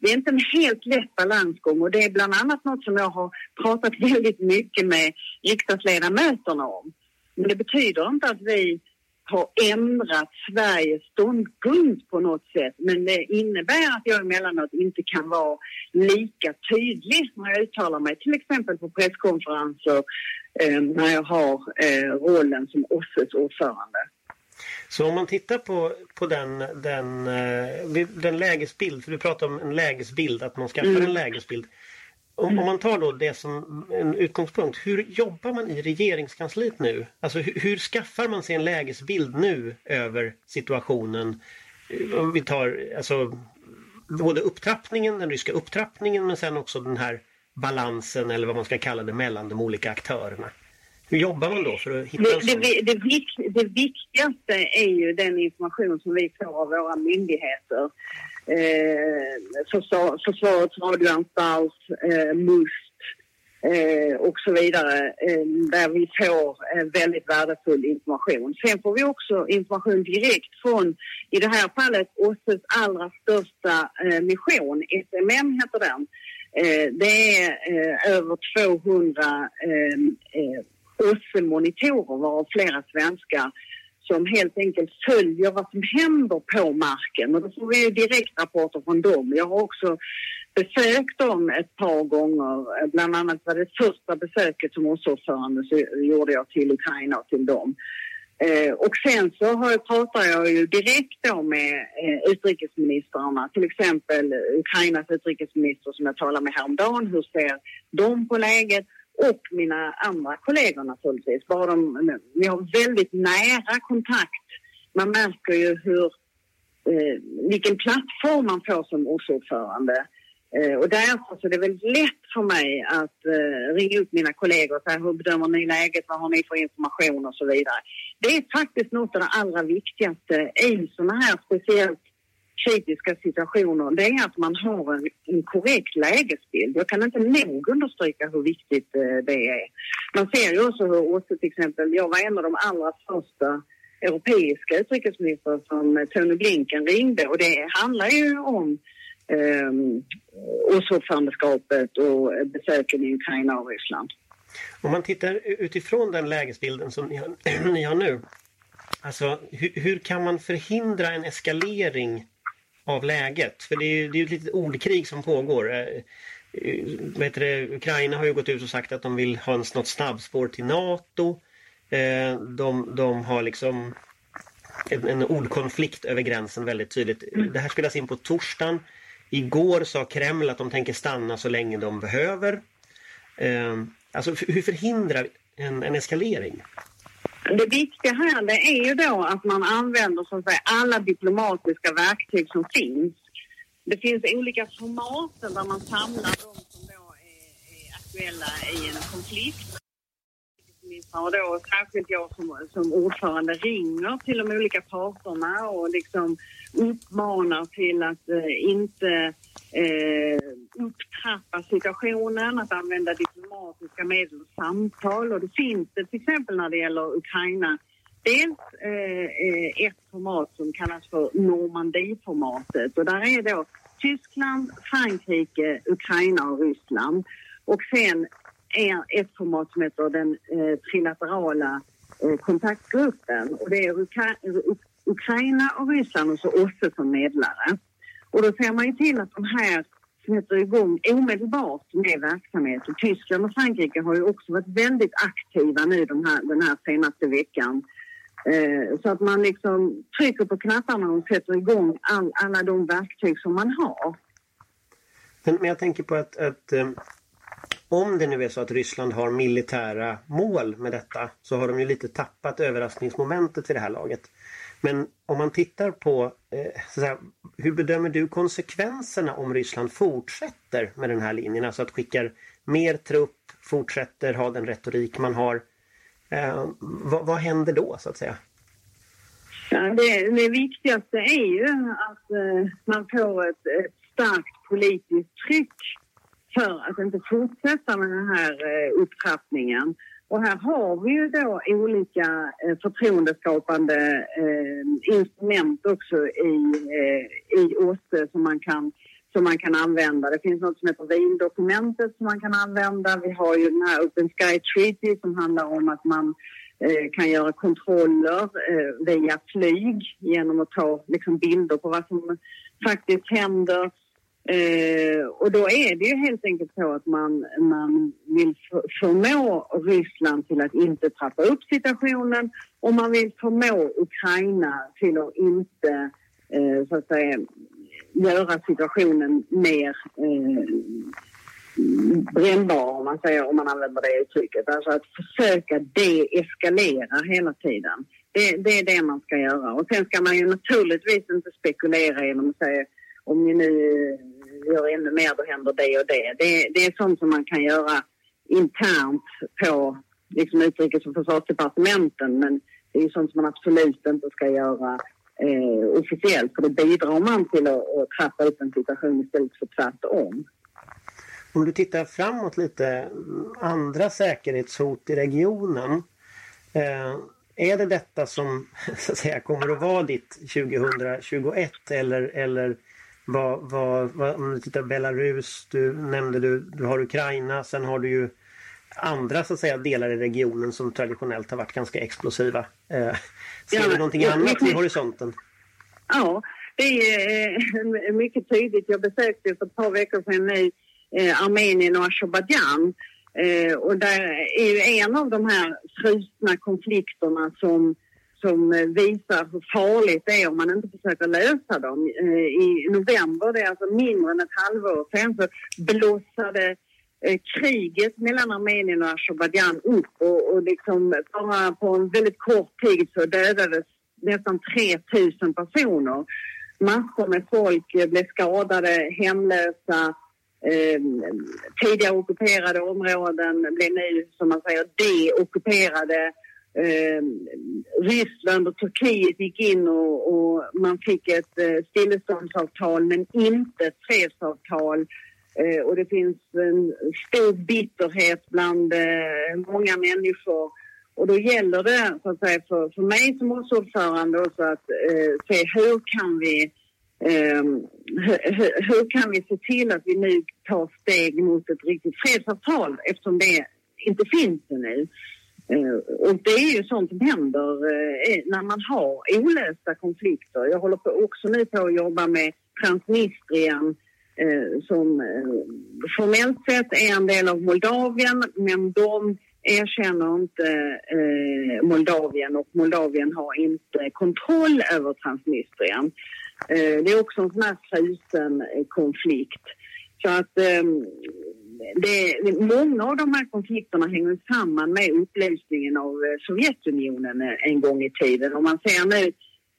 [0.00, 3.10] Det är inte en helt lätt balansgång och det är bland annat något som jag
[3.10, 3.30] har
[3.62, 6.92] pratat väldigt mycket med riksdagsledamöterna om.
[7.34, 8.80] Men det betyder inte att vi
[9.24, 12.74] har ändrat Sveriges ståndpunkt på något sätt.
[12.78, 15.58] Men det innebär att jag emellanåt inte kan vara
[15.92, 20.02] lika tydlig när jag uttalar mig, till exempel på presskonferenser
[20.60, 23.98] eh, när jag har eh, rollen som OSSEs ordförande.
[24.88, 29.60] Så om man tittar på, på den, den, eh, den lägesbild, för du pratar om
[29.60, 31.02] en lägesbild, att man skaffar mm.
[31.02, 31.66] en lägesbild.
[32.36, 37.06] Om, om, man tar då det som en utgångspunkt, hur jobbar man i regeringskansliet nu?
[37.20, 41.40] Alltså hur, hur skaffar man sig en lägesbild nu över situationen?
[42.18, 43.38] Om vi tar alltså
[44.08, 47.20] både upptrappningen, den ryska upptrappningen men sen också den här
[47.54, 50.50] balansen eller vad man ska kalla det mellan de olika aktörerna.
[51.08, 52.92] Hur jobbar man då för att hitta det, en det, det,
[53.48, 57.90] det, viktigaste är ju den information som vi får av våra myndigheter
[58.46, 62.98] eh, försvar, Försvarets radioanstalt, eh, MUST
[63.62, 68.54] eh, och så vidare eh, där vi får eh, väldigt värdefull information.
[68.66, 70.96] Sen får vi också information direkt från,
[71.30, 76.06] i det här fallet, OSSEs allra största eh, mission, SMM heter den.
[76.56, 79.22] Eh, det är eh, över 200
[79.66, 80.60] eh, eh,
[80.98, 83.52] OSSE-monitorer varav flera svenskar
[84.10, 89.02] som helt enkelt följer vad som händer på marken och då får vi direktrapporter från
[89.02, 89.32] dem.
[89.36, 89.96] Jag har också
[90.54, 95.76] besökt dem ett par gånger, bland annat var det första besöket som OSSE-ordförande så
[96.10, 97.74] gjorde jag till Ukraina och till dem.
[98.38, 101.72] Eh, och sen så har jag, pratar jag ju direkt då med
[102.04, 107.06] eh, utrikesministrarna, till exempel Ukrainas utrikesminister som jag talade med häromdagen.
[107.06, 107.58] Hur ser
[107.90, 108.86] de på läget?
[109.18, 111.46] Och mina andra kollegor naturligtvis.
[111.46, 114.46] Bara de, vi har väldigt nära kontakt.
[114.94, 116.04] Man märker ju hur,
[116.90, 117.16] eh,
[117.50, 120.06] vilken plattform man får som ordförande.
[120.56, 124.32] Eh, och därför så är det väldigt lätt för mig att eh, ringa upp mina
[124.32, 127.80] kollegor och säga hur bedömer ni läget, vad har ni för information och så vidare.
[128.18, 130.36] Det är faktiskt något av det allra viktigaste
[130.70, 132.04] i sådana här speciellt
[132.64, 136.76] kritiska situationer det är att man har en, en korrekt lägesbild.
[136.76, 139.66] Jag kan inte nog understryka hur viktigt eh, det är.
[140.16, 143.62] Man ser ju också hur OSSE till exempel, jag var en av de allra första
[144.00, 148.78] europeiska utrikesministrar som Tony Blinken ringde och det handlar ju om
[149.28, 149.70] eh,
[150.76, 154.10] OSSE-ordförandeskapet och besöken i Ukraina och Ryssland.
[154.80, 157.28] Om man tittar utifrån den lägesbilden som ni har,
[157.72, 158.20] ni har nu,
[159.00, 162.26] alltså hur, hur, kan man förhindra en eskalering
[162.84, 163.62] av läget.
[163.62, 165.72] För det är ju det är ett litet ordkrig som pågår.
[165.72, 165.78] Eh,
[166.52, 166.84] eh,
[167.16, 169.86] vet det, Ukraina har ju gått ut och sagt att de vill ha en, något
[169.86, 171.40] snabbspår till NATO.
[171.90, 173.94] Eh, de, de har liksom
[174.90, 177.24] en, en ordkonflikt över gränsen väldigt tydligt.
[177.52, 178.80] Det här spelas in på torsdagen.
[179.30, 182.60] Igår sa Kreml att de tänker stanna så länge de behöver.
[184.12, 186.62] Alltså hur förhindrar en, en eskalering?
[187.44, 191.92] Det viktiga här det är ju då att man använder så att säga, alla diplomatiska
[191.92, 193.14] verktyg som finns.
[193.84, 197.44] Det finns olika format där man samlar de som då är,
[197.80, 199.83] är aktuella i en konflikt.
[201.22, 206.36] Och då särskilt jag som, som ordförande ringer till de olika parterna och liksom
[206.74, 209.34] uppmanar till att eh, inte
[209.72, 210.38] eh,
[210.84, 215.32] upptrappa situationen, att använda diplomatiska medel och samtal.
[215.32, 217.78] Och det finns det till exempel när det gäller Ukraina
[218.22, 223.64] dels eh, eh ett format som kallas för Normandieformatet och där är då
[223.98, 227.24] Tyskland, Frankrike, Ukraina och Ryssland.
[227.64, 228.26] Och sen
[229.08, 231.80] ett format som heter den eh, trilaterala
[232.22, 234.36] eh, kontaktgruppen och det är Ukra
[235.06, 237.78] Ukraina och Ryssland och så OSSE som medlare.
[238.30, 239.84] Och då ser man ju till att de här
[240.26, 242.88] sätter igång omedelbart med verksamhet.
[242.88, 246.76] Och Tyskland och Frankrike har ju också varit väldigt aktiva nu de här, den här
[246.84, 247.82] senaste veckan
[248.44, 253.40] Eh, så att man liksom trycker på knapparna och sätter igång all, alla de verktyg
[253.40, 254.16] som man har.
[255.44, 256.88] Men, men jag tänker på att, att eh,
[257.94, 261.80] om det nu är så att Ryssland har militära mål med detta så har de
[261.80, 264.20] ju lite tappat överraskningsmomentet i det här laget.
[264.80, 267.18] Men om man tittar på eh, här,
[267.56, 271.64] hur bedömer du konsekvenserna om Ryssland fortsätter med den här linjen?
[271.64, 272.32] Alltså att skickar
[272.64, 275.62] mer trupp, fortsätter ha den retorik man har.
[276.28, 278.36] Eh, vad, vad händer då så att säga?
[279.70, 281.64] Ja, det, det viktigaste är ju
[282.08, 285.72] att eh, man får ett, ett starkt politiskt tryck
[286.54, 289.94] för att inte fortsätta med den här eh, upptrappningen.
[290.28, 296.56] Och här har vi ju då olika eh, förtroendeskapande eh, instrument också i,
[297.58, 298.92] i OSSE som man, kan,
[299.32, 300.30] som man kan använda.
[300.30, 303.20] Det finns något som heter Wiendokumentet som man kan använda.
[303.22, 306.34] Vi har ju den här Open Sky Treaty som handlar om att man
[306.80, 312.38] eh, kan göra kontroller eh, via flyg genom att ta liksom, bilder på vad som
[312.88, 313.90] faktiskt händer
[314.48, 318.54] Eh, och då är det ju helt enkelt så att man, man vill
[319.00, 325.36] förmå Ryssland till att inte trappa upp situationen och man vill förmå Ukraina till att
[325.36, 326.10] inte
[326.48, 327.38] eh, så att säga
[328.12, 330.64] göra situationen mer eh,
[332.34, 334.68] brännbar om man säger, om man använder det uttrycket.
[334.68, 338.04] Alltså att försöka deeskalera hela tiden.
[338.32, 339.74] Det, det är det man ska göra.
[339.74, 342.84] Och sen ska man ju naturligtvis inte spekulera genom att säga
[343.24, 343.70] om ni nu
[344.66, 346.34] gör ännu mer, då händer det och det.
[346.38, 346.68] det.
[346.74, 348.04] Det är sånt som man kan göra
[348.48, 349.22] internt
[349.64, 352.60] på liksom utrikes och försvarsdepartementen men
[352.92, 354.98] det är sånt som man absolut inte ska göra
[355.40, 359.66] eh, officiellt för då bidrar man till att, att trappa upp en situation istället för
[359.66, 360.44] tvärtom.
[361.54, 363.08] Om du tittar framåt lite,
[363.60, 366.02] andra säkerhetshot i regionen.
[366.72, 367.16] Eh,
[367.56, 368.66] är det detta som
[368.98, 372.76] så att säga, kommer att vara ditt 2021 eller, eller
[373.26, 377.98] vad, vad, vad, om du tittar Belarus, du nämnde du, du har Ukraina, sen har
[377.98, 378.28] du ju
[378.96, 382.66] andra så att säga delar i regionen som traditionellt har varit ganska explosiva.
[382.88, 383.16] Eh,
[383.70, 385.32] ser du någonting ja, annat i horisonten?
[386.08, 386.42] Ja,
[386.76, 387.48] det är
[388.08, 388.84] eh, mycket tydligt.
[388.88, 390.70] Jag besökte för ett par veckor sedan nu
[391.20, 392.94] eh, Armenien och Azerbajdzjan.
[393.38, 394.20] Eh, och där
[394.58, 397.94] är ju en av de här frusna konflikterna som
[398.44, 401.98] som eh, visar hur farligt det är om man inte försöker lösa dem.
[402.22, 405.44] Eh, I november, det är alltså mindre än ett halvår sedan, så
[405.92, 406.76] blossade
[407.26, 412.72] eh, kriget mellan Armenien och Azerbajdzjan upp och, och liksom bara på en väldigt kort
[412.84, 413.86] tid så dödades
[414.22, 416.24] nästan 3000 personer.
[416.80, 420.00] Massor med folk blev skadade, hemlösa.
[420.72, 421.00] Eh,
[421.84, 426.32] tidigare ockuperade områden blev nu, som man säger, deockuperade
[426.78, 427.22] eh,
[428.02, 433.98] Ryssland och Turkiet gick in och, och man fick ett eh, stilleståndsavtal men inte ett
[434.08, 435.06] fredsavtal.
[435.56, 436.94] Eh, och det finns en
[437.28, 440.70] stor bitterhet bland eh, många människor.
[441.14, 445.34] Och då gäller det så att säga, för, för mig som ordförande också att eh,
[445.48, 446.72] se hur kan vi
[447.20, 448.38] Um, hur,
[448.88, 453.38] hur, kan vi se till att vi nu tar steg mot ett riktigt fredsavtal eftersom
[453.38, 453.66] det
[454.06, 455.06] inte finns ännu.
[455.68, 460.64] Eh, och det är ju sånt som händer eh, när man har olösta konflikter.
[460.70, 462.52] Jag håller på också nu på att jobba med
[462.84, 463.96] Transnistrien
[464.36, 465.22] eh, som
[466.18, 471.00] formellt sett är en del av Moldavien men de erkänner inte
[471.82, 476.12] Moldavien och Moldavien har inte kontroll över Transnistrien.
[476.68, 479.62] Det är också en sån här frusen konflikt.
[480.22, 481.06] Så att ehm,
[481.96, 487.80] det, många av de här konflikterna hänger samman med upplösningen av eh, Sovjetunionen eh, en
[487.80, 488.54] gång i tiden.
[488.54, 489.32] Om man ser nu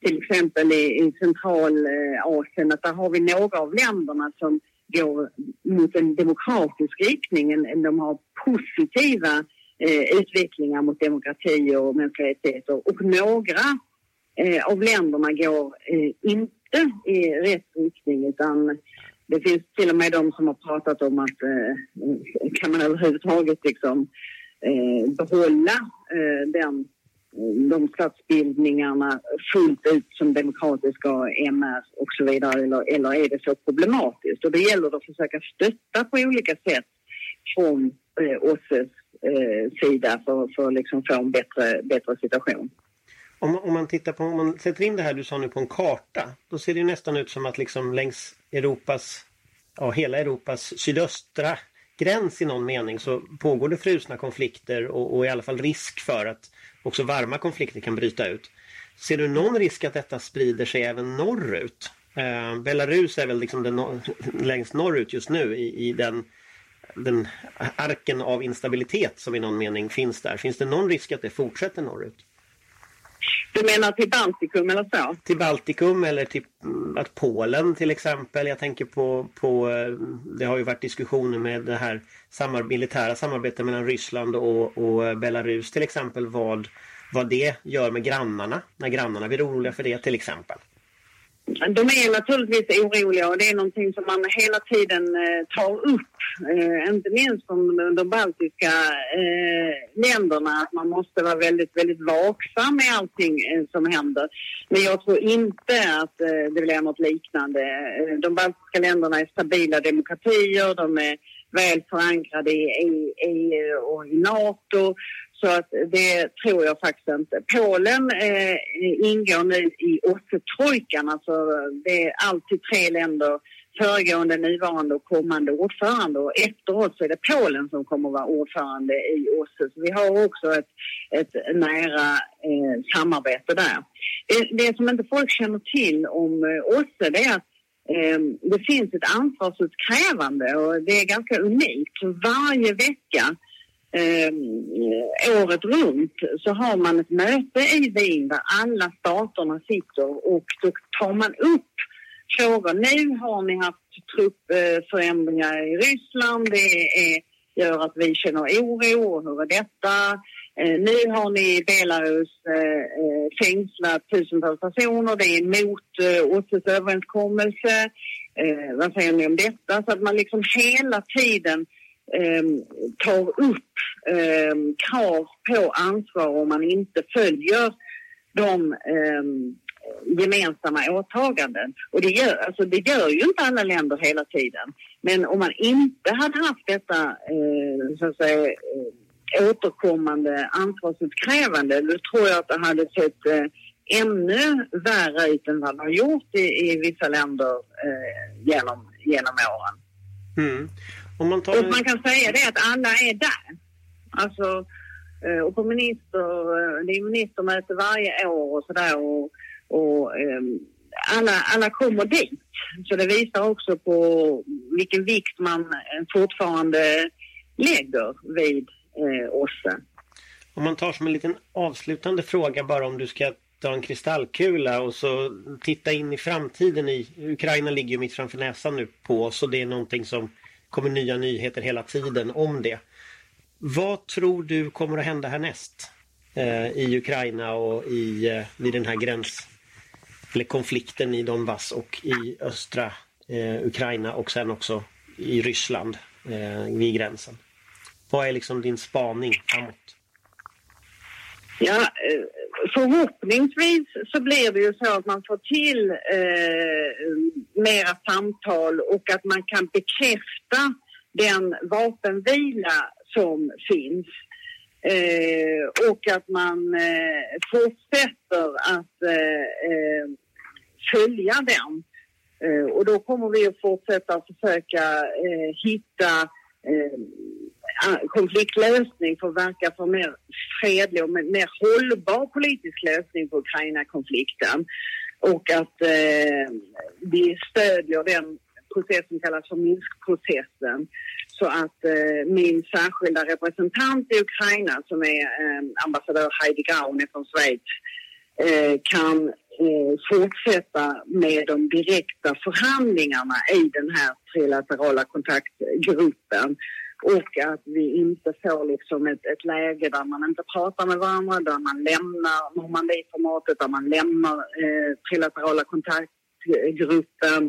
[0.05, 5.29] till exempel i, i Centralasien eh, att där har vi några av länderna som går
[5.63, 7.81] mot en demokratisk riktning.
[7.83, 9.45] De har positiva
[9.79, 13.65] eh, utvecklingar mot demokrati och mänskliga rättigheter och några
[14.35, 18.77] eh, av länderna går eh, inte i rätt riktning utan
[19.27, 21.75] det finns till och med de som har pratat om att eh,
[22.53, 24.07] kan man överhuvudtaget liksom,
[24.61, 25.77] eh, behålla
[26.15, 26.85] eh, den,
[27.69, 29.19] de statsbildningarna
[29.53, 31.09] fullt ut som demokratiska
[31.47, 34.45] MR och så vidare eller, eller är det så problematiskt?
[34.45, 36.85] Och det gäller det att försöka stötta på olika sätt
[37.55, 38.89] från eh, OSSEs
[39.21, 42.69] eh, sida för, för att liksom få en bättre, bättre situation.
[43.39, 45.59] Om, om, man tittar på, om man sätter in det här du sa nu på
[45.59, 49.25] en karta, då ser det nästan ut som att liksom längs Europas,
[49.77, 51.57] ja hela Europas sydöstra
[51.97, 55.99] gräns i någon mening så pågår det frusna konflikter och, och i alla fall risk
[55.99, 56.51] för att
[56.83, 58.51] också varma konflikter kan bryta ut.
[58.97, 61.91] Ser du någon risk att detta sprider sig även norrut?
[62.15, 64.01] Eh, Belarus är väl liksom den nor
[64.41, 66.23] längst norrut just nu i, i den,
[66.95, 67.27] den
[67.75, 70.37] arken av instabilitet som i någon mening finns där.
[70.37, 72.25] Finns det någon risk att det fortsätter norrut?
[73.53, 75.15] Du menar till Baltikum eller så?
[75.23, 78.47] Till Baltikum eller till mm, att Polen till exempel.
[78.47, 79.87] Jag tänker på, på eh,
[80.39, 85.17] det har ju varit diskussioner med det här samar militära samarbetet mellan Ryssland och, och
[85.17, 86.27] Belarus till exempel.
[86.27, 86.67] Vad,
[87.13, 90.57] vad det gör med grannarna när grannarna blir oroliga för det till exempel.
[91.47, 96.11] De är naturligtvis oroliga och det är någonting som man hela tiden eh, tar upp.
[96.51, 98.73] Eh, inte minst från de baltiska
[99.19, 99.73] eh,
[100.05, 103.37] länderna att man måste vara väldigt, väldigt vaksam med allting
[103.71, 104.27] som händer.
[104.69, 106.17] Men jag tror inte att
[106.55, 107.61] det blir något liknande.
[108.21, 111.17] De baltiska länderna är stabila demokratier, de är
[111.51, 114.95] väl förankrade i EU och i NATO.
[115.39, 117.41] Så att det tror jag faktiskt inte.
[117.55, 118.57] Polen eh,
[119.11, 121.33] ingår nu i OSSE-trojkan, alltså
[121.85, 123.39] det är alltid tre länder
[123.81, 128.25] föregående, nuvarande och kommande ordförande och efteråt så är det Polen som kommer att vara
[128.25, 129.69] ordförande i OSSE.
[129.73, 130.69] Så vi har också ett,
[131.11, 132.07] ett nära
[132.49, 133.77] eh, samarbete där.
[134.27, 137.49] Det, det, som inte folk känner till om eh, OSSE det är att
[137.95, 138.19] eh,
[138.51, 141.97] det finns ett ansvarsutkrävande och det är ganska unikt.
[142.03, 143.25] Varje vecka
[143.99, 144.31] eh,
[145.41, 150.71] året runt så har man ett möte i Wien där alla staterna sitter och då
[150.99, 151.75] tar man upp
[152.37, 152.73] frågor.
[152.73, 156.49] Nu har ni haft truppförändringar i Ryssland.
[156.51, 156.71] Det
[157.05, 157.21] är,
[157.55, 159.21] gör att vi känner oro.
[159.21, 159.95] Hur är detta?
[160.59, 165.15] Eh, nu har ni i Belarus eh, eh fängslat tusentals personer.
[165.15, 167.75] Det är emot eh, OSSEs överenskommelse.
[168.41, 169.83] Eh, vad säger ni om detta?
[169.83, 171.65] Så att man liksom hela tiden
[172.13, 172.63] Ehm,
[172.97, 173.71] tar upp
[174.07, 177.73] eh, krav på ansvar om man inte följer
[178.33, 179.23] de eh,
[180.19, 181.73] gemensamma åtaganden.
[181.91, 184.73] Och det gör, alltså det gör ju inte alla länder hela tiden.
[185.01, 191.97] Men om man inte hade haft detta eh, så att säga, eh, återkommande ansvarsutkrävande då
[192.11, 196.35] tror jag att det hade sett eh, ännu värre ut än vad det har gjort
[196.35, 197.51] i, i vissa länder
[197.85, 199.79] eh, genom, genom åren.
[200.37, 200.69] Mm.
[201.19, 201.59] Om man, tar...
[201.59, 203.57] Och man kan säga det att alla är där.
[204.11, 204.65] Alltså,
[205.25, 209.29] eh, och på minister, eh, det är ministermöte varje år och sådär och,
[209.67, 210.59] och um,
[211.17, 212.41] alla, alla kommer dit.
[212.85, 214.43] Så det visar också på
[214.77, 215.65] vilken vikt man
[216.13, 217.09] fortfarande
[217.57, 219.77] lägger vid eh, OSSE.
[220.53, 224.81] Om man tar som en liten avslutande fråga bara om du ska ta en kristallkula
[224.81, 229.23] och så titta in i framtiden i Ukraina ligger ju mitt framför näsan nu på
[229.23, 230.29] oss och det är någonting som
[230.69, 232.79] kommer nya nyheter hela tiden om det.
[233.57, 235.91] Vad tror du kommer att hända härnäst
[236.33, 239.47] eh, i Ukraina och i, eh, vid den här gräns
[240.33, 242.91] eller konflikten i Donbass och i östra
[243.27, 244.83] eh, Ukraina och sen också
[245.17, 247.37] i Ryssland eh, vid gränsen?
[248.09, 249.95] Vad är liksom din spaning framåt?
[251.59, 251.85] Ja, eh,
[252.73, 256.91] förhoppningsvis så blir det ju så att man får till eh,
[257.63, 260.61] mera samtal och att man kan bekräfta
[261.13, 264.07] den vapenvila som finns.
[264.81, 268.47] Eh, och att man eh, fortsätter
[268.77, 270.07] att eh, eh
[270.93, 271.83] följa den.
[272.45, 274.83] Eh, och då kommer vi att fortsätta försöka
[275.25, 276.21] eh, hitta
[276.67, 276.99] eh,
[277.83, 280.15] Eh, konfliktlösning för att verka för mer
[280.61, 284.65] fredlig och mer hållbar politisk lösning på Ukraina-konflikten.
[285.19, 286.45] Och att eh,
[287.01, 288.37] vi stödjer den
[288.73, 290.87] process som kallas för Minskprocessen.
[291.27, 297.25] Så att eh, min särskilda representant i Ukraina som är eh, ambassadör Heidi Gaune från
[297.25, 297.67] Schweiz
[298.45, 299.17] eh, kan
[299.65, 306.55] eh, fortsätta med de direkta förhandlingarna i den här trilaterala kontaktgruppen
[307.03, 311.39] och att vi inte får liksom ett, ett läge där man inte pratar med varandra,
[311.39, 317.41] där man lämnar Normandieformatet, där man lämnar eh, trilaterala kontaktgruppen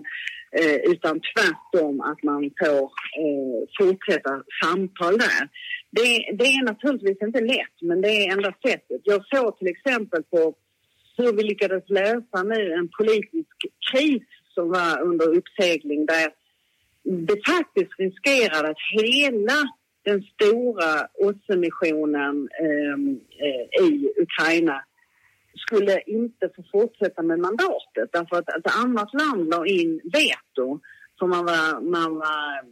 [0.60, 2.82] eh, utan tvärtom att man får
[3.24, 5.42] eh, fortsätta samtal där.
[5.90, 9.00] Det, det är naturligtvis inte lätt, men det är enda sättet.
[9.04, 10.54] Jag såg till exempel på
[11.16, 13.56] hur vi lyckades lösa nu en politisk
[13.92, 14.22] kris
[14.54, 16.28] som var under uppsegling där
[17.06, 19.58] det faktiskt riskerar att hela
[20.04, 24.84] den stora OSSE-missionen ehm, eh, i Ukraina
[25.56, 30.80] skulle inte få fortsätta med mandatet därför att ett annat land la in veto
[31.18, 32.62] för man var, man var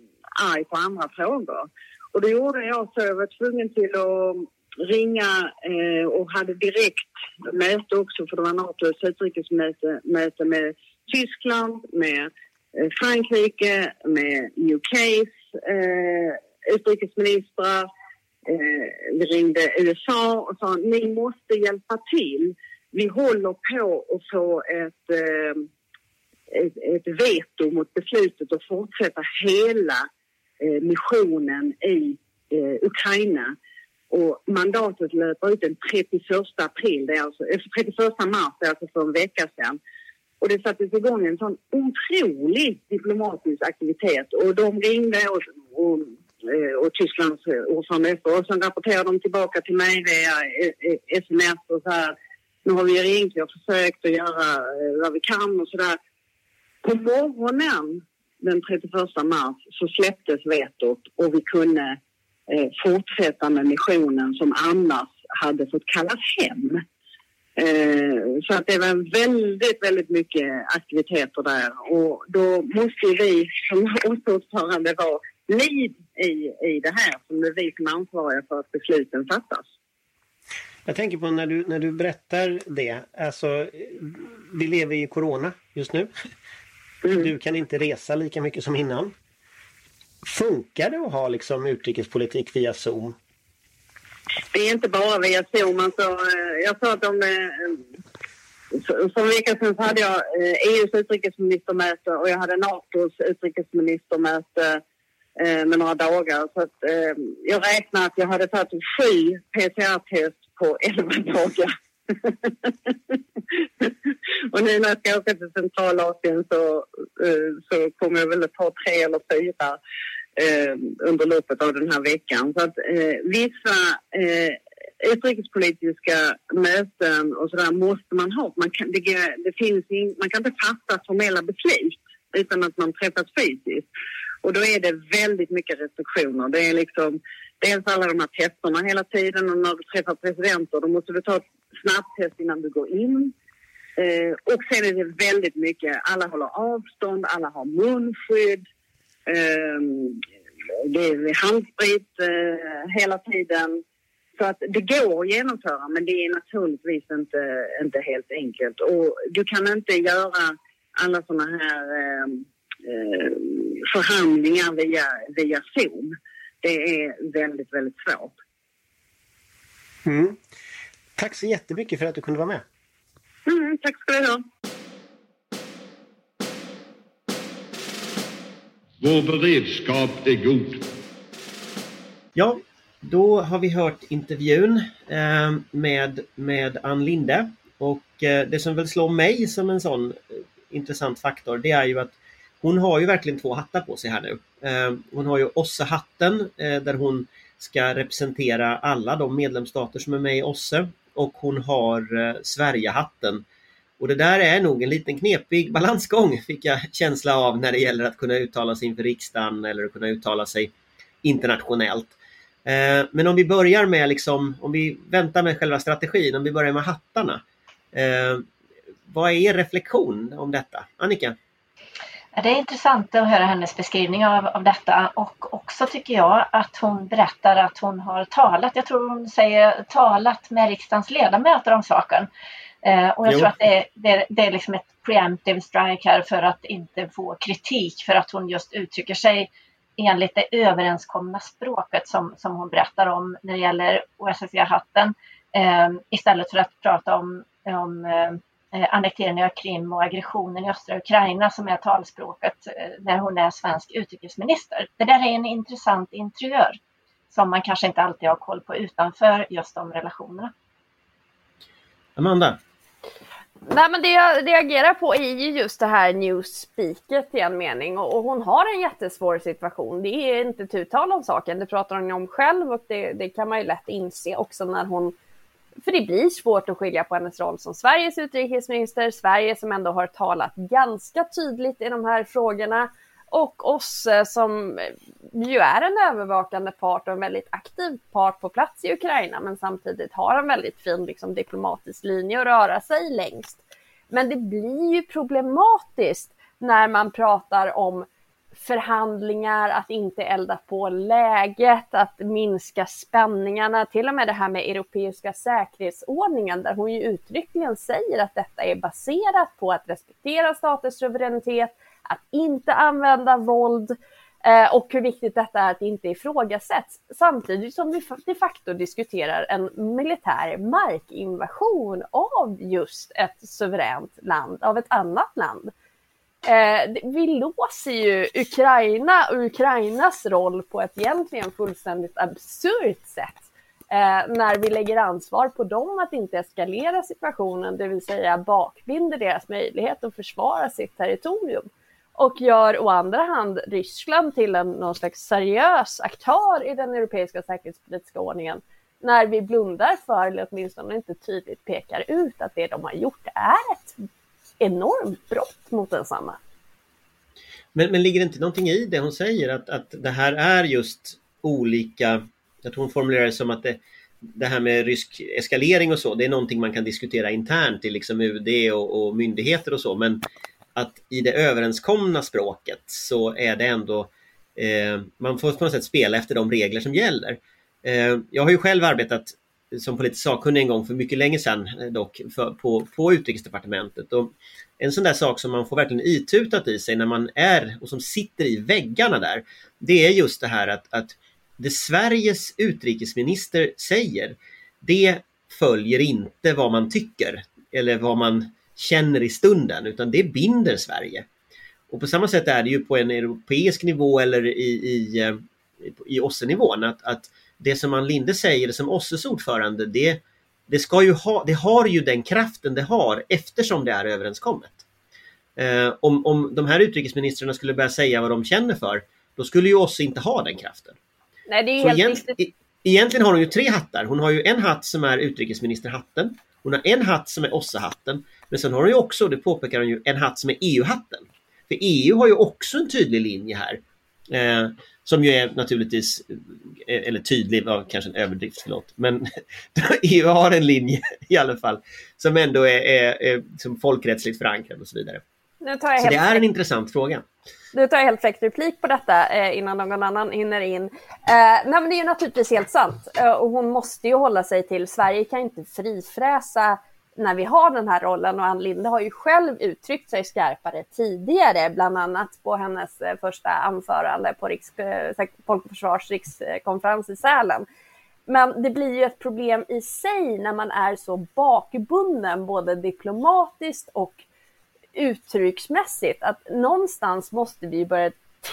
[0.42, 1.70] arg på andra frågor.
[2.12, 4.37] Och då gjorde jag så, jag var tvungen till att
[4.94, 5.31] ringa
[5.70, 7.14] eh, och hade direkt
[7.53, 10.75] möte också för det var Natos utrikesmöte möte med
[11.14, 12.31] Tyskland, med
[12.78, 17.84] Eh, Frankrike, med UKs eh, utrikesministrar.
[18.48, 22.54] Eh, vi ringde USA och sa ni måste hjälpa till.
[22.90, 25.54] Vi håller på att få ett, eh,
[26.60, 29.98] ett, ett veto mot beslutet att fortsätta hela
[30.58, 32.16] eh, missionen i
[32.48, 33.56] eh, Ukraina.
[34.08, 36.22] Och mandatet löper ut den 31
[36.56, 39.80] april, det är alltså, eh, 31 mars, det är alltså för en vecka sedan.
[40.38, 45.42] Och det sattes igång en sån otrolig diplomatisk aktivitet och de ringde och,
[45.83, 45.99] och,
[46.55, 51.61] eh, och Tysklands eh, ordförande och sen rapporterade de tillbaka till mig via eh, sms
[51.68, 52.16] och så här.
[52.62, 54.47] Nu har vi ringt, vi har försökt att göra
[55.03, 55.97] vad vi kan och så där.
[56.83, 58.03] På morgonen
[58.38, 58.92] den 31
[59.25, 61.99] mars så släpptes vetot och vi kunde
[62.53, 66.81] eh, fortsätta med missionen som annars hade fått kallas hem.
[67.57, 73.97] Eh, så att det var väldigt, väldigt mycket aktiviteter där och då måste vi som
[74.05, 76.31] ordförande vara lead i,
[76.69, 79.67] i det här som det är vi som är ansvariga för att besluten fattas.
[80.85, 83.67] Jag tänker på när du, när du berättar det, alltså
[84.53, 86.09] vi lever i corona just nu.
[87.05, 87.23] Mm.
[87.23, 89.14] Du kan inte resa lika mycket som innan.
[90.38, 93.14] Funkar det att ha liksom utrikespolitik via Zoom?
[94.52, 95.80] Det är inte bara via Zoom.
[95.80, 96.18] Alltså,
[96.64, 97.20] jag sa att de...
[99.14, 104.80] För en vecka sedan hade jag eh, EUs utrikesministermöte och jag hade Natos utrikesministermöte
[105.40, 106.48] eh, med några dagar.
[106.54, 106.74] Så att,
[107.42, 111.78] jag räknar att jag hade tagit sju PCR-test på elva dagar.
[114.52, 116.84] och nu när jag ska åka till Centralasien så,
[117.70, 119.78] så kommer jag väl att ta tre eller fyra
[120.42, 120.73] eh,
[121.11, 122.55] under loppet av den här veckan.
[122.57, 123.77] Så att eh, vissa
[124.23, 124.53] eh,
[125.12, 126.18] utrikespolitiska
[126.55, 128.55] möten och sådär måste man ha.
[128.57, 129.01] Man kan, det,
[129.44, 132.01] det finns in, man kan inte fatta formella beslut
[132.37, 133.88] utan att man träffas fysiskt.
[134.40, 136.49] Och då är det väldigt mycket restriktioner.
[136.49, 137.20] Det är liksom
[137.59, 141.20] dels alla de här testerna hela tiden och när du träffar presidenter då måste du
[141.23, 141.51] ta ett
[141.83, 143.33] snabbtest innan du går in.
[143.97, 148.66] Eh, och sen är det väldigt mycket, alla håller avstånd, alla har munskydd.
[149.26, 150.20] Ehm,
[150.87, 153.84] det är handsprit eh, hela tiden.
[154.38, 158.80] Så att det går att genomföra men det är naturligtvis inte, inte helt enkelt.
[158.80, 160.58] Och du kan inte göra
[161.02, 162.44] alla såna här ehm,
[162.90, 163.32] eh,
[163.94, 165.04] förhandlingar via,
[165.37, 166.16] via Zoom.
[166.60, 168.34] Det är väldigt, väldigt svårt.
[170.06, 170.37] Mm.
[171.14, 172.60] Tack så jättemycket för att du kunde vara med.
[173.46, 174.42] Mm, tack ska du ha.
[179.07, 180.85] Vår beredskap är god.
[182.33, 182.59] Ja,
[183.01, 187.51] då har vi hört intervjun eh, med, med Ann Linde.
[187.79, 190.17] Och eh, det som väl slår mig som en sån eh,
[190.71, 192.11] intressant faktor det är ju att
[192.61, 194.38] hon har ju verkligen två hattar på sig här nu.
[195.12, 197.27] Hon har ju OSSE-hatten där hon
[197.59, 202.07] ska representera alla de medlemsstater som är med i OSSE och hon har
[202.43, 203.45] Sverige-hatten
[204.00, 207.78] och det där är nog en liten knepig balansgång fick jag känsla av när det
[207.78, 210.70] gäller att kunna uttala sig inför riksdagen eller att kunna uttala sig
[211.22, 212.09] internationellt.
[212.64, 216.52] Eh, men om vi börjar med liksom, om vi väntar med själva strategin, om vi
[216.52, 217.42] börjar med hattarna.
[217.92, 218.38] Eh,
[219.07, 220.85] vad är er reflektion om detta?
[220.96, 221.37] Annika?
[222.42, 226.76] Det är intressant att höra hennes beskrivning av, av detta och också tycker jag att
[226.76, 231.83] hon berättar att hon har talat, jag tror hon säger talat med riksdagens ledamöter om
[231.83, 232.26] saken.
[232.85, 233.38] Eh, och jag jo.
[233.38, 236.64] tror att det är, det, är, det är liksom ett preemptive strike här för att
[236.64, 239.51] inte få kritik för att hon just uttrycker sig
[239.97, 245.14] enligt det överenskomna språket som, som hon berättar om när det gäller OSSE-hatten
[245.53, 248.05] eh, istället för att prata om, om
[248.75, 253.38] eh, annekteringen av Krim och aggressionen i östra Ukraina som är talspråket eh, när hon
[253.38, 254.87] är svensk utrikesminister.
[254.97, 256.73] Det där är en intressant interiör
[257.31, 260.53] som man kanske inte alltid har koll på utanför just de relationerna.
[262.14, 262.59] Amanda?
[263.69, 267.99] Nej men det jag reagerar på är ju just det här newspeaket i en mening.
[267.99, 270.03] Och, och hon har en jättesvår situation.
[270.03, 273.12] Det är inte tu tal om saken, det pratar hon ju om själv och det,
[273.12, 275.12] det, kan man ju lätt inse också när hon
[275.85, 279.90] för det blir svårt att skilja på hennes roll som Sveriges utrikesminister, Sverige som ändå
[279.90, 282.88] har talat ganska tydligt i de här frågorna
[283.35, 284.78] och oss som
[285.32, 289.56] ju är en övervakande part och en väldigt aktiv part på plats i Ukraina men
[289.56, 293.58] samtidigt har en väldigt fin liksom, diplomatisk linje att röra sig längst.
[294.08, 298.04] Men det blir ju problematiskt när man pratar om
[298.54, 304.70] förhandlingar, att inte elda på läget, att minska spänningarna, till och med det här med
[304.70, 310.94] europeiska säkerhetsordningen där hon ju uttryckligen säger att detta är baserat på att respektera staters
[310.94, 311.76] suveränitet,
[312.09, 313.90] att inte använda våld
[314.44, 317.00] eh, och hur viktigt detta är att det inte ifrågasätts.
[317.19, 324.79] Samtidigt som vi de facto diskuterar en militär markinvasion av just ett suveränt land, av
[324.79, 325.71] ett annat land.
[326.46, 333.44] Eh, vi låser ju Ukraina och Ukrainas roll på ett egentligen fullständigt absurt sätt.
[333.88, 339.19] Eh, när vi lägger ansvar på dem att inte eskalera situationen, det vill säga bakbinder
[339.19, 341.69] deras möjlighet att försvara sitt territorium.
[342.17, 347.42] Och gör å andra hand Ryssland till en någon slags seriös aktör i den europeiska
[347.42, 348.60] säkerhetspolitiska ordningen.
[349.00, 353.27] När vi blundar för, eller åtminstone inte tydligt pekar ut att det de har gjort
[353.35, 354.10] är ett
[354.58, 356.37] enormt brott mot densamma.
[357.73, 359.48] Men, men ligger det inte någonting i det hon säger?
[359.48, 362.29] Att, att det här är just olika,
[362.62, 363.79] jag tror hon formulerar det som att det,
[364.21, 367.90] det här med rysk eskalering och så, det är någonting man kan diskutera internt i
[367.90, 370.23] liksom UD och, och myndigheter och så, men
[370.75, 374.00] att i det överenskomna språket så är det ändå
[374.56, 377.38] eh, man får på något sätt spela efter de regler som gäller.
[377.83, 379.25] Eh, jag har ju själv arbetat
[379.81, 384.12] som politisk sakkunnig en gång för mycket länge sedan eh, dock för, på, på utrikesdepartementet.
[384.12, 384.33] Och
[384.79, 387.88] en sån där sak som man får verkligen itutat i sig när man är och
[387.88, 389.44] som sitter i väggarna där.
[389.79, 391.10] Det är just det här att, att
[391.56, 394.37] det Sveriges utrikesminister säger
[394.81, 395.18] det
[395.58, 398.52] följer inte vad man tycker eller vad man
[398.85, 401.24] känner i stunden utan det binder Sverige.
[401.90, 405.37] Och på samma sätt är det ju på en europeisk nivå eller i, i, eh,
[406.06, 410.20] i OSSE-nivån att, att det som Ann Linde säger som OSSEs ordförande, det,
[410.66, 414.72] det, ska ju ha, det har ju den kraften det har eftersom det är överenskommet.
[415.56, 419.02] Eh, om, om de här utrikesministrarna skulle börja säga vad de känner för,
[419.37, 420.94] då skulle ju OSSE inte ha den kraften.
[421.48, 424.04] Nej, det är helt egent, e egentligen har hon ju tre hattar.
[424.04, 426.38] Hon har ju en hatt som är utrikesministerhatten.
[426.62, 428.24] Hon har en hatt som är OSSE-hatten.
[428.49, 431.21] Men sen har hon ju också, det påpekar hon ju, en hatt som är EU-hatten.
[431.69, 433.81] För EU har ju också en tydlig linje här.
[434.31, 434.69] Eh,
[435.05, 436.23] som ju är naturligtvis,
[436.87, 438.92] eh, eller tydlig var kanske en överdrift, förlåt.
[438.95, 439.27] Men
[440.03, 441.81] EU har en linje i alla fall
[442.17, 445.21] som ändå är, är, är som folkrättsligt förankrad och så vidare.
[446.03, 447.23] så det är en intressant fråga.
[447.75, 450.83] Nu tar jag helt fräckt replik på detta eh, innan någon annan hinner in.
[450.83, 450.90] Eh,
[451.27, 453.09] nej men det är ju naturligtvis helt sant.
[453.15, 456.79] Eh, och hon måste ju hålla sig till, Sverige kan inte frifräsa
[457.15, 460.85] när vi har den här rollen och Ann Linde har ju själv uttryckt sig skarpare
[460.90, 467.08] tidigare, bland annat på hennes eh, första anförande på Riks, eh, Folk och Försvars rikskonferens
[467.08, 467.67] i Sälen.
[468.25, 473.88] Men det blir ju ett problem i sig när man är så bakbunden både diplomatiskt
[473.92, 474.15] och
[474.92, 478.10] uttrycksmässigt att någonstans måste vi börja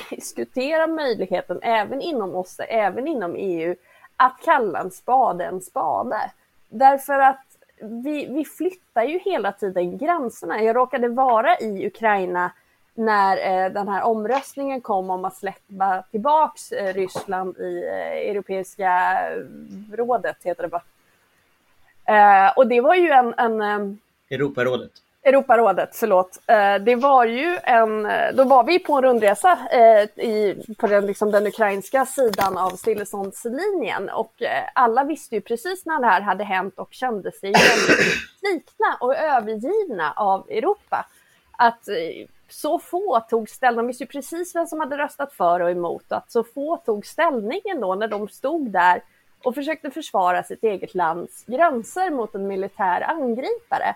[0.10, 3.76] diskutera möjligheten även inom OSSE, även inom EU,
[4.16, 6.32] att kalla en spade en spade.
[6.70, 7.51] Därför att
[7.82, 10.64] vi, vi flyttar ju hela tiden gränserna.
[10.64, 12.52] Jag råkade vara i Ukraina
[12.94, 19.16] när eh, den här omröstningen kom om att släppa tillbaks eh, Ryssland i eh, Europeiska
[19.92, 20.82] rådet, heter det va?
[22.06, 23.34] Eh, och det var ju en...
[23.38, 23.96] en eh,
[24.30, 24.92] Europarådet.
[25.24, 26.40] Europarådet, förlåt.
[26.48, 30.88] Eh, det var ju en, eh, då var vi på en rundresa eh, i, på
[30.88, 34.34] den, liksom den ukrainska sidan av stilleståndslinjen och
[34.76, 37.54] alla visste ju precis när det här hade hänt och kände sig
[38.40, 41.06] svikna och övergivna av Europa.
[41.58, 41.84] Att
[42.50, 46.12] så få tog ställning, de visste ju precis vem som hade röstat för och emot
[46.12, 49.04] och att så få tog ställningen då när de stod där
[49.44, 53.96] och försökte försvara sitt eget lands gränser mot en militär angripare.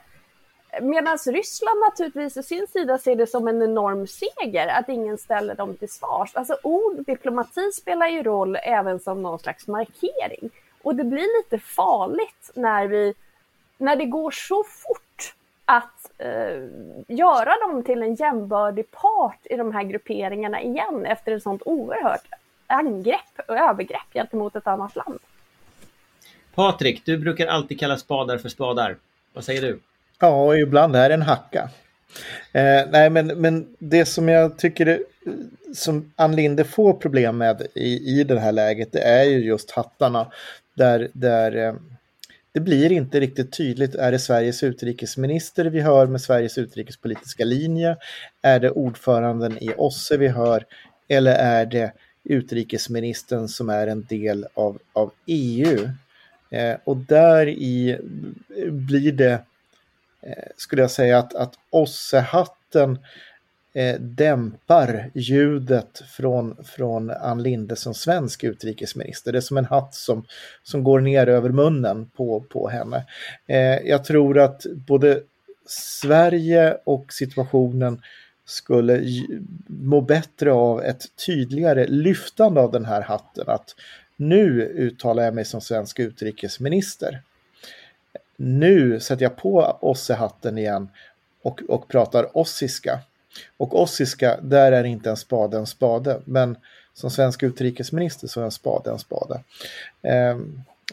[0.81, 5.55] Medan Ryssland naturligtvis å sin sida ser det som en enorm seger att ingen ställer
[5.55, 6.35] dem till svars.
[6.35, 10.49] Alltså ord, diplomati spelar ju roll även som någon slags markering.
[10.81, 13.13] Och det blir lite farligt när, vi,
[13.77, 15.33] när det går så fort
[15.65, 16.67] att eh,
[17.07, 22.25] göra dem till en jämbördig part i de här grupperingarna igen efter ett sånt oerhört
[22.67, 25.19] angrepp och övergrepp gentemot ett annat land.
[26.55, 28.97] Patrik, du brukar alltid kalla spadar för spadar.
[29.33, 29.79] Vad säger du?
[30.19, 31.69] Ja, och ibland är det en hacka.
[32.51, 34.99] Eh, nej, men, men det som jag tycker det,
[35.75, 39.71] som Ann Linde får problem med i, i det här läget, det är ju just
[39.71, 40.31] hattarna.
[40.73, 41.73] Där, där eh,
[42.51, 43.95] det blir inte riktigt tydligt.
[43.95, 47.97] Är det Sveriges utrikesminister vi hör med Sveriges utrikespolitiska linje?
[48.41, 50.65] Är det ordföranden i OSSE vi hör?
[51.07, 51.91] Eller är det
[52.23, 55.89] utrikesministern som är en del av, av EU?
[56.49, 57.99] Eh, och där i
[58.69, 59.39] blir det
[60.25, 62.99] Eh, skulle jag säga att, att OSSE-hatten
[63.73, 69.31] eh, dämpar ljudet från, från Ann Linde som svensk utrikesminister.
[69.31, 70.25] Det är som en hatt som,
[70.63, 73.05] som går ner över munnen på, på henne.
[73.47, 75.21] Eh, jag tror att både
[75.67, 78.01] Sverige och situationen
[78.45, 79.03] skulle
[79.67, 83.43] må bättre av ett tydligare lyftande av den här hatten.
[83.47, 83.75] Att
[84.15, 87.21] nu uttalar jag mig som svensk utrikesminister.
[88.37, 90.89] Nu sätter jag på ossehatten igen
[91.41, 92.99] och, och pratar ossiska.
[93.57, 96.21] Och ossiska, där är inte en spade en spade.
[96.25, 96.57] Men
[96.93, 99.43] som svensk utrikesminister så är en spade en spade.
[100.01, 100.37] Eh,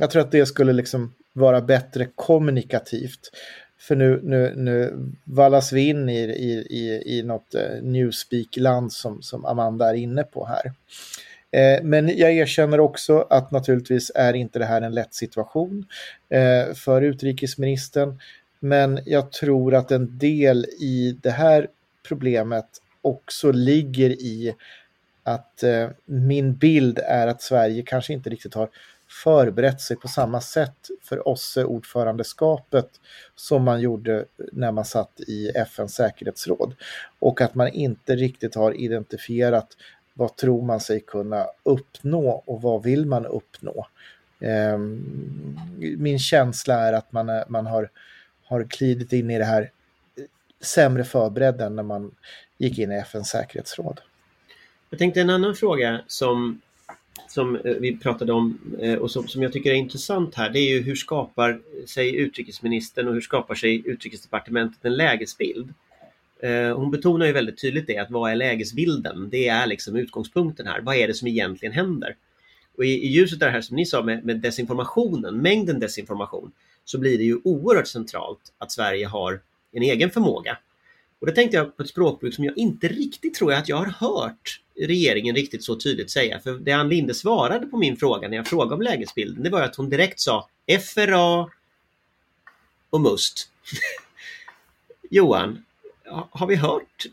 [0.01, 3.31] jag tror att det skulle liksom vara bättre kommunikativt.
[3.79, 9.23] För nu, nu, nu vallas vi in i, i, i, i något eh, newspeak-land som,
[9.23, 10.73] som Amanda är inne på här.
[11.53, 15.87] Eh, men jag erkänner också att naturligtvis är inte det här en lätt situation
[16.29, 18.19] eh, för utrikesministern.
[18.61, 21.69] Men jag tror att en del i det här
[22.09, 22.67] problemet
[23.03, 24.55] också ligger i
[25.23, 28.69] att eh, min bild är att Sverige kanske inte riktigt har
[29.25, 32.89] förberett sig på samma sätt för OSSE-ordförandeskapet
[33.37, 36.75] som man gjorde när man satt i FNs säkerhetsråd.
[37.19, 39.77] Och att man inte riktigt har identifierat
[40.15, 43.87] vad tror man sig kunna uppnå och vad vill man uppnå.
[44.41, 44.79] Eh,
[45.79, 47.91] min känsla är att man, är, man har,
[48.45, 50.25] har klidit in i det här eh,
[50.61, 52.15] sämre förberedd än när man
[52.59, 54.01] gick in i FNs säkerhetsråd.
[54.91, 56.61] Jag tänkte en annan fråga som,
[57.29, 60.51] som eh, vi pratade om eh, och som, som jag tycker är intressant här.
[60.51, 65.75] Det är ju hur skapar sig utrikesministern och hur skapar sig utrikesdepartementet en lägesbild?
[66.43, 69.29] Eh, hon betonar ju väldigt tydligt det att vad är lägesbilden?
[69.31, 70.81] Det är liksom utgångspunkten här.
[70.81, 72.17] Vad är det som egentligen händer?
[72.77, 76.53] Och i, i ljuset av det här som ni sa med, med desinformationen, mängden desinformation,
[76.85, 79.41] så blir det ju oerhört centralt att Sverige har
[79.73, 80.59] en egen förmåga.
[81.19, 83.87] Och det tänkte jag på ett språkbruk som jag inte riktigt tror att jag har
[83.87, 86.41] hört regeringen riktigt så tydligt säga.
[86.41, 89.63] För det Ann Linde svarade på min fråga när jag frågade om lägesbilden, det var
[89.63, 90.49] att hon direkt sa
[90.95, 91.51] FRA
[92.91, 93.49] och MUST.
[95.11, 95.65] Johan,
[96.31, 97.07] har vi hört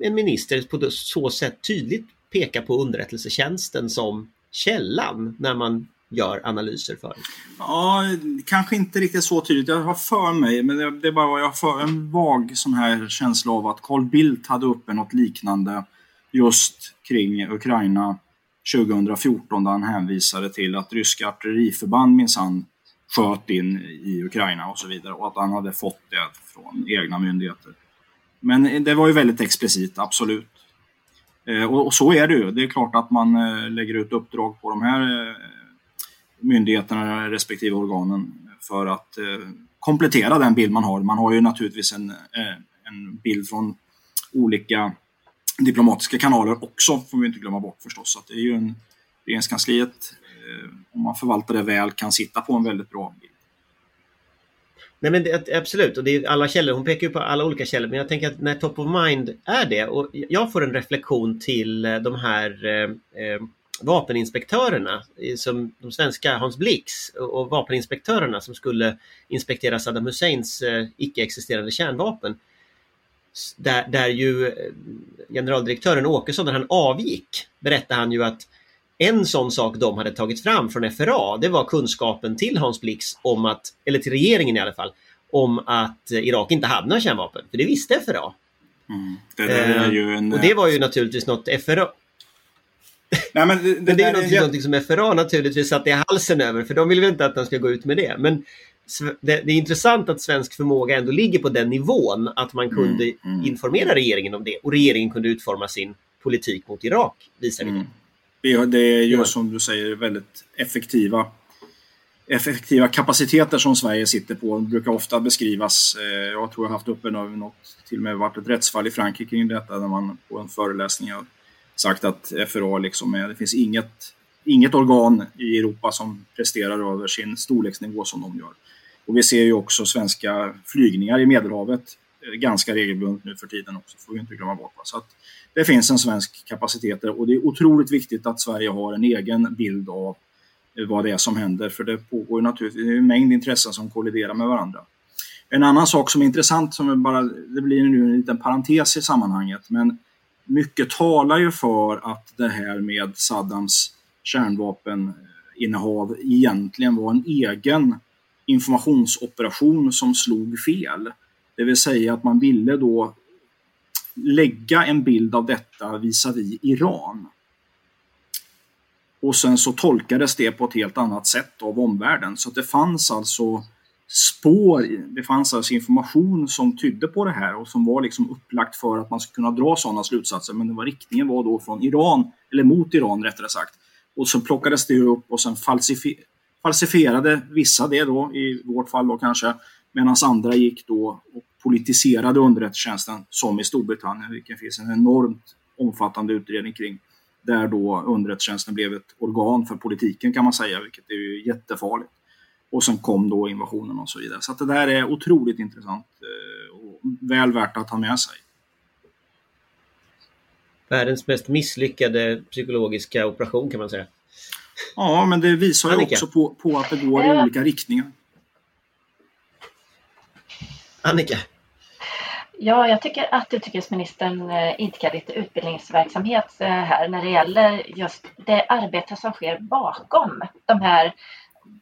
[0.00, 6.96] en minister på så sätt tydligt peka på underrättelsetjänsten som källan när man gör analyser
[6.96, 7.14] för?
[7.58, 8.02] Ja,
[8.46, 9.68] kanske inte riktigt så tydligt.
[9.68, 12.74] Jag har för mig, men det är bara vad jag har för en vag sån
[12.74, 15.84] här känsla av att Carl Bildt hade uppe något liknande
[16.30, 18.18] just kring Ukraina
[18.74, 22.66] 2014 där han hänvisade till att ryska artilleriförband minsann
[23.16, 27.18] sköt in i Ukraina och så vidare och att han hade fått det från egna
[27.18, 27.72] myndigheter.
[28.40, 30.48] Men det var ju väldigt explicit, absolut.
[31.48, 32.50] Eh, och, så är det ju.
[32.50, 35.36] Det är klart att man eh, lägger ut uppdrag på de här eh,
[36.40, 39.18] myndigheterna respektive organen för att
[39.78, 41.00] komplettera den bild man har.
[41.00, 42.10] Man har ju naturligtvis en,
[42.84, 43.74] en bild från
[44.32, 44.92] olika
[45.58, 48.12] diplomatiska kanaler också, får vi inte glömma bort förstås.
[48.12, 48.74] Så det är ju en,
[49.26, 50.14] regeringskansliet,
[50.92, 53.27] om man förvaltar det väl, kan sitta på en väldigt bra bild.
[55.00, 56.74] Nej men det, absolut, och det är alla källor.
[56.74, 57.88] Hon pekar ju på alla olika källor.
[57.88, 61.40] Men jag tänker att när top of mind är det och jag får en reflektion
[61.40, 62.90] till eh, de här eh,
[63.24, 63.40] eh
[63.80, 70.86] vapeninspektörerna eh, som de svenska Hans Blix och vapeninspektörerna som skulle inspektera Saddam Husseins eh,
[70.96, 72.38] icke-existerande kärnvapen.
[73.56, 74.52] Där, där ju
[75.28, 77.28] generaldirektören Åkesson, när han avgick,
[77.58, 78.48] berättade han ju att
[78.98, 83.06] en sån sak de hade tagit fram från FRA, det var kunskapen till Hans Blix
[83.22, 84.92] om att, eller till regeringen i alla fall,
[85.30, 87.42] om att Irak inte hade några kärnvapen.
[87.50, 88.34] För det visste FRA.
[88.88, 89.16] Mm.
[89.36, 90.32] Det ju en...
[90.32, 91.88] Och det var ju naturligtvis något FRA...
[93.34, 94.36] Nej, men det, det, men det är något, är...
[94.36, 97.46] någonting som FRA naturligtvis satte i halsen över, för de vill väl inte att de
[97.46, 98.16] ska gå ut med det.
[98.18, 98.44] Men
[99.20, 103.18] det, är intressant att svensk förmåga ändå ligger på den nivån att man kunde mm,
[103.24, 103.46] mm.
[103.46, 107.86] informera regeringen om det och regeringen kunde utforma sin politik mot Irak, visar mm.
[108.42, 111.26] Det är ju som du säger väldigt effektiva
[112.28, 115.96] effektiva kapaciteter som Sverige sitter på brukar ofta beskrivas.
[116.00, 117.54] Eh, jag tror jag haft uppe något,
[117.88, 121.12] till och med varit ett rättsfall i Frankrike kring detta när man på en föreläsning
[121.12, 121.26] har
[121.76, 124.14] sagt att FRA liksom är, det finns inget,
[124.44, 128.52] inget organ i Europa som presterar över sin storleksnivå som de gör.
[129.06, 131.82] Och vi ser ju också svenska flygningar i Medelhavet
[132.36, 134.72] ganska regelbundet nu för tiden också, får vi inte glömma bort.
[134.82, 135.16] Så att
[135.54, 139.54] det finns en svensk kapacitet och det är otroligt viktigt att Sverige har en egen
[139.54, 140.16] bild av
[140.78, 143.72] eh, vad det är som händer, för det pågår naturligtvis det är en mängd intressen
[143.72, 144.80] som kolliderar med varandra.
[145.50, 149.02] En annan sak som är intressant, som bara, det blir nu en liten parentes i
[149.02, 149.98] sammanhanget, men
[150.44, 158.00] mycket talar ju för att det här med Saddams kärnvapeninnehav egentligen var en egen
[158.46, 161.12] informationsoperation som slog fel.
[161.58, 163.14] Det vill säga att man ville då
[164.14, 167.26] lägga en bild av detta visavi Iran.
[169.20, 172.36] Och sen så tolkades det på ett helt annat sätt av omvärlden.
[172.36, 173.64] Så det fanns alltså
[174.08, 174.82] spår,
[175.14, 178.98] det fanns alltså information som tydde på det här och som var liksom upplagt för
[178.98, 180.52] att man skulle kunna dra sådana slutsatser.
[180.54, 183.74] Men det var, riktningen var då från Iran, eller mot Iran rättare sagt.
[184.16, 186.16] Och så plockades det upp och sen falsifi
[186.62, 189.54] falsifierade vissa det då, i vårt fall då kanske,
[189.92, 196.32] medan andra gick då och politiserade underrättelsetjänsten som i Storbritannien, vilket finns en enormt omfattande
[196.32, 196.98] utredning kring
[197.42, 202.10] där då underrättelsetjänsten blev ett organ för politiken kan man säga, vilket är ju jättefarligt.
[202.70, 204.38] Och sen kom då invasionen och så vidare.
[204.42, 208.36] Så det där är otroligt intressant eh, och väl värt att ha med sig.
[210.88, 214.06] Världens mest misslyckade psykologiska operation kan man säga.
[214.96, 218.12] Ja, men det visar ju också på, på att det går i olika riktningar.
[221.02, 221.38] Annika?
[222.60, 228.26] Ja, jag tycker att utrikesministern eh, idkar lite utbildningsverksamhet eh, här när det gäller just
[228.36, 231.12] det arbete som sker bakom de här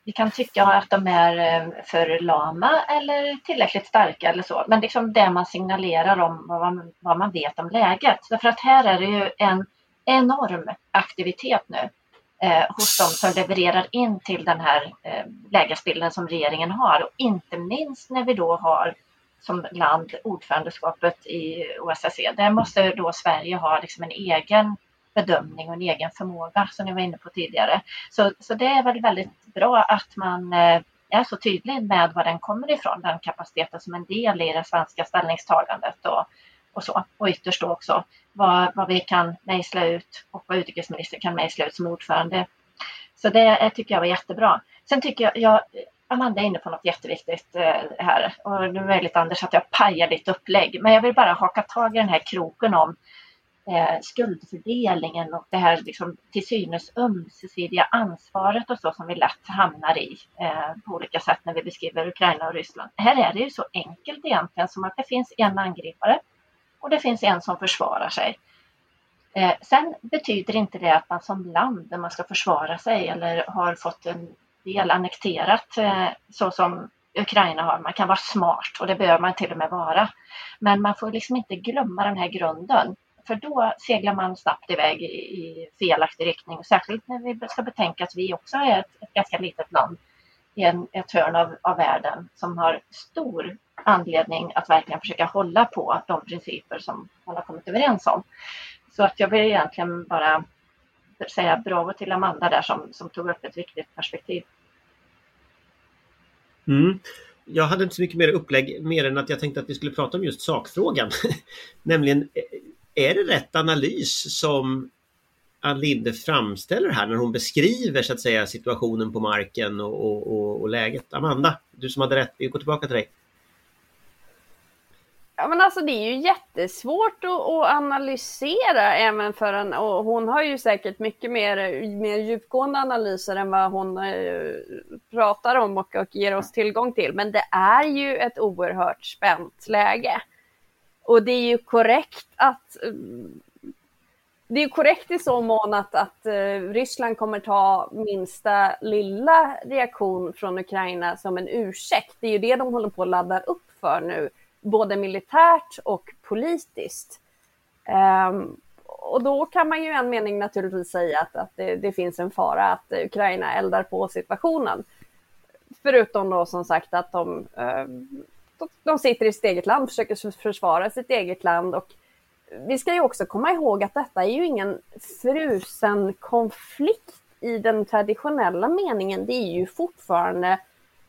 [0.05, 4.65] vi kan tycka att de är eh, för lama eller tillräckligt starka eller så.
[4.69, 8.19] Men liksom det man signalerar om vad man, vad man vet om läget.
[8.31, 9.67] Därför att här är det ju en
[10.05, 11.89] enorm aktivitet nu
[12.43, 17.03] eh, hos de som levererar in till den här eh, lägesbilden som regeringen har.
[17.03, 18.95] Och inte minst när vi då har
[19.41, 22.33] som land ordförandeskapet i OSSE.
[22.37, 24.77] Där måste då Sverige ha liksom en egen
[25.15, 27.81] bedömning och en egen förmåga som jag var inne på tidigare.
[28.11, 30.81] Så, så det är väl väldigt bra att man eh,
[31.11, 34.65] är så tydlig med var den kommer ifrån, den kapaciteten som en del i det
[34.65, 36.25] svenska ställningstagandet och,
[36.73, 37.05] och så.
[37.17, 41.67] Och ytterst då också vad, vad vi kan mejsla ut och vad utrikesministern kan mejsla
[41.67, 42.47] ut som ordförande.
[43.17, 44.61] Så det tycker jag var jättebra.
[44.89, 45.61] Sen tycker jag, jag
[46.09, 49.71] Amanda är inne på något jätteviktigt eh, här och det är möjligt Anders att jag
[49.71, 52.97] pajar ditt upplägg, men jag vill bara haka tag i den här kroken om
[53.71, 59.47] eh, skuldfördelningen och det här liksom, till synes ömsesidiga ansvaret och så som vi lätt
[59.47, 62.91] hamnar i eh, på olika sätt när vi beskriver Ukraina och Ryssland.
[62.97, 66.21] Här är det ju så enkelt egentligen som att det finns en angripare
[66.81, 68.39] och det finns en som försvarar sig.
[69.33, 73.45] Eh, sen betyder inte det att man som land, när man ska försvara sig eller
[73.49, 74.29] har fått en
[74.67, 79.53] delannekterat eh, så som Ukraina har, man kan vara smart och det behöver man till
[79.53, 80.09] och med vara.
[80.59, 82.97] Men man får liksom inte glömma den här grunden
[83.27, 86.65] för då seglar man snabbt iväg i, i felaktig riktning.
[86.65, 89.99] Särskilt när vi ska betänka att vi också är ett, ett ganska litet land
[90.55, 95.65] i en, ett hörn av, av världen som har stor anledning att verkligen försöka hålla
[95.65, 98.23] på de principer som man har kommit överens om.
[98.93, 100.45] Så att jag vill egentligen bara
[101.35, 104.43] säga bravo till Amanda där som, som tog upp ett viktigt perspektiv.
[106.69, 106.99] Mm.
[107.45, 109.93] Jag hade inte så mycket mer upplägg mer än att jag tänkte att vi skulle
[109.93, 111.11] prata om just sakfrågan.
[111.83, 114.91] Nämligen eh, är det rätt analys som
[115.61, 120.33] Ann Linde framställer här när hon beskriver så att säga situationen på marken och, och,
[120.33, 121.15] och, och läget?
[121.15, 123.09] Amanda, du som hade rätt, vi går tillbaka till dig.
[125.39, 130.29] Ja men alltså det är ju jättesvårt att, att, analysera även för en, och hon
[130.29, 131.57] har ju säkert mycket mer,
[131.87, 134.53] mer djupgående analyser än vad hon eh,
[135.11, 137.13] pratar om och, och ger oss tillgång till.
[137.13, 140.23] Men det är ju ett oerhört spänt läge.
[141.03, 142.93] Och det är ju korrekt att eh,
[144.49, 150.33] det är korrekt i så mån att, att eh, Ryssland kommer ta minsta lilla reaktion
[150.33, 152.17] från Ukraina som en ursäkt.
[152.21, 154.31] Det är ju det de håller på att ladda upp för nu,
[154.67, 157.21] både militärt och politiskt.
[158.29, 161.93] Um, och då kan man ju i en mening naturligtvis säga att, att det, det,
[161.93, 164.85] finns en fara att Ukraina eldar på situationen.
[165.83, 168.25] Förutom då som sagt att de ehm,
[168.83, 171.95] de sitter i sitt eget land, försöker försvara sitt eget land och
[172.51, 174.79] vi ska ju också komma ihåg att detta är ju ingen
[175.23, 179.27] frusen konflikt i den traditionella meningen.
[179.27, 180.59] Det är ju fortfarande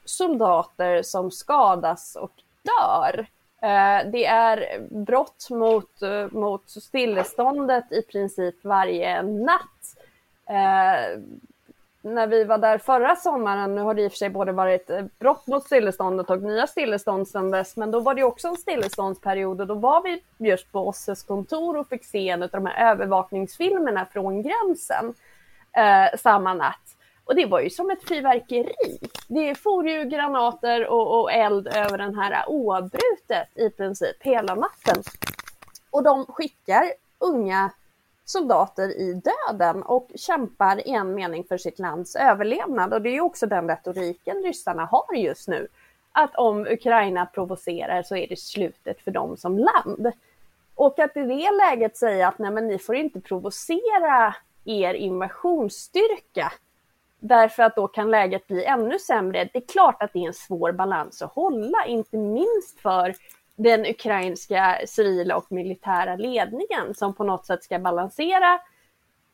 [0.05, 2.31] soldater som skadas och
[2.61, 3.27] dör.
[3.61, 9.95] Eh, det är brott mot, eh, mot stilleståndet i princip varje natt.
[10.49, 11.19] Eh,
[12.01, 14.89] när vi var där förra sommaren, nu har det i och för sig både varit
[14.89, 18.57] eh, brott mot stilleståndet och nya stillestånd sedan dess, men då var det också en
[18.57, 22.65] stilleståndsperiod och då var vi just på OSSEs kontor och fick se en av de
[22.65, 25.13] här övervakningsfilmerna från gränsen
[25.77, 26.96] eh, samma natt.
[27.27, 28.99] Och det var ju som ett fyrverkeri.
[29.27, 35.03] Det for ju granater och, och eld över den här oavbrutet i princip hela natten.
[35.89, 36.83] Och de skickar
[37.19, 37.71] unga
[38.25, 42.93] soldater i döden och kämpar i en mening för sitt lands överlevnad.
[42.93, 45.67] Och det är också den retoriken ryssarna har just nu.
[46.11, 50.11] Att om Ukraina provocerar så är det slutet för dem som land.
[50.75, 56.51] Och att i det läget säga att nej men ni får inte provocera er invasionsstyrka
[57.27, 59.49] därför att då kan läget bli ännu sämre.
[59.53, 63.13] Det är klart att det är en svår balans att hålla, inte minst för
[63.55, 68.59] den ukrainska civila och militära ledningen som på något sätt ska balansera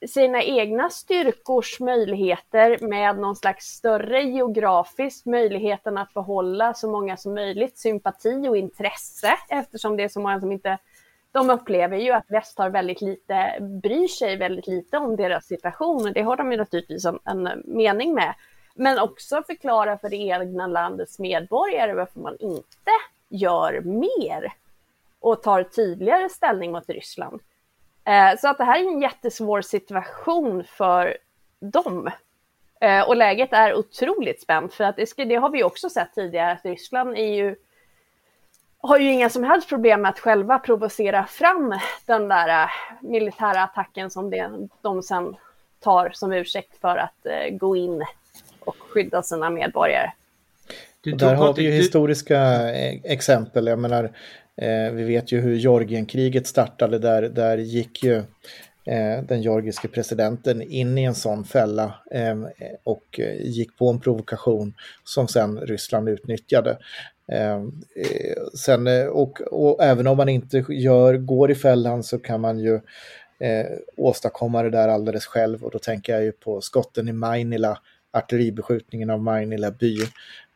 [0.07, 7.33] sina egna styrkors möjligheter med någon slags större geografisk möjligheten att behålla så många som
[7.33, 10.77] möjligt sympati och intresse eftersom det är så många som inte
[11.33, 16.07] de upplever ju att väst har väldigt lite, bryr sig väldigt lite om deras situation
[16.07, 18.33] och det har de ju naturligtvis en, en mening med.
[18.75, 22.91] Men också förklara för det egna landets medborgare varför man inte
[23.29, 24.53] gör mer
[25.19, 27.41] och tar tydligare ställning mot Ryssland.
[28.05, 31.17] Eh, så att det här är en jättesvår situation för
[31.59, 32.09] dem.
[32.81, 36.51] Eh, och läget är otroligt spänt för att det, det har vi också sett tidigare
[36.51, 37.55] att Ryssland är ju
[38.83, 42.69] har ju inga som helst problem med att själva provocera fram den där eh,
[43.01, 44.49] militära attacken som det,
[44.81, 45.35] de sen
[45.79, 48.03] tar som ursäkt för att eh, gå in
[48.59, 50.11] och skydda sina medborgare.
[51.01, 51.75] Du, där har vi ju du...
[51.75, 52.39] historiska
[52.71, 53.67] eh, exempel.
[53.67, 54.03] Jag menar,
[54.55, 56.99] eh, vi vet ju hur Georgienkriget startade.
[56.99, 58.15] Där, där gick ju
[58.85, 62.37] eh, den georgiske presidenten in i en sån fälla eh,
[62.83, 64.73] och gick på en provokation
[65.03, 66.77] som sen Ryssland utnyttjade.
[67.31, 72.19] Ehm, eh, sen, eh, och, och, även om man inte gör, går i fällan så
[72.19, 72.75] kan man ju
[73.39, 73.65] eh,
[73.97, 77.79] åstadkomma det där alldeles själv och då tänker jag ju på skotten i Mainila,
[78.11, 79.97] artilleribeskjutningen av Mainila by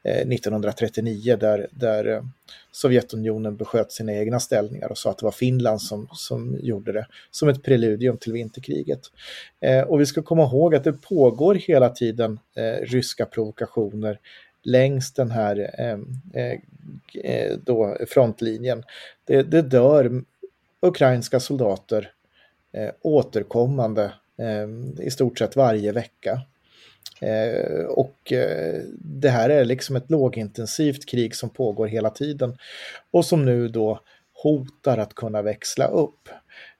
[0.04, 2.22] eh, 1939 där, där eh,
[2.72, 7.08] Sovjetunionen besköt sina egna ställningar och sa att det var Finland som, som gjorde det
[7.32, 9.02] som ett preludium till vinterkriget.
[9.62, 14.20] Eh, och vi ska komma ihåg att det pågår hela tiden eh, ryska provokationer
[14.64, 16.60] längs den här ehm, eh,
[17.24, 18.84] eh, då frontlinjen.
[19.26, 20.24] Det, det dör
[20.82, 22.12] ukrainska soldater
[22.72, 26.42] eh, återkommande ehm, i stort sett varje vecka.
[27.22, 32.58] Eh, och eh, det här är liksom ett lågintensivt krig som pågår hela tiden
[33.12, 34.00] och som nu då
[34.44, 36.30] hotar att kunna växla upp.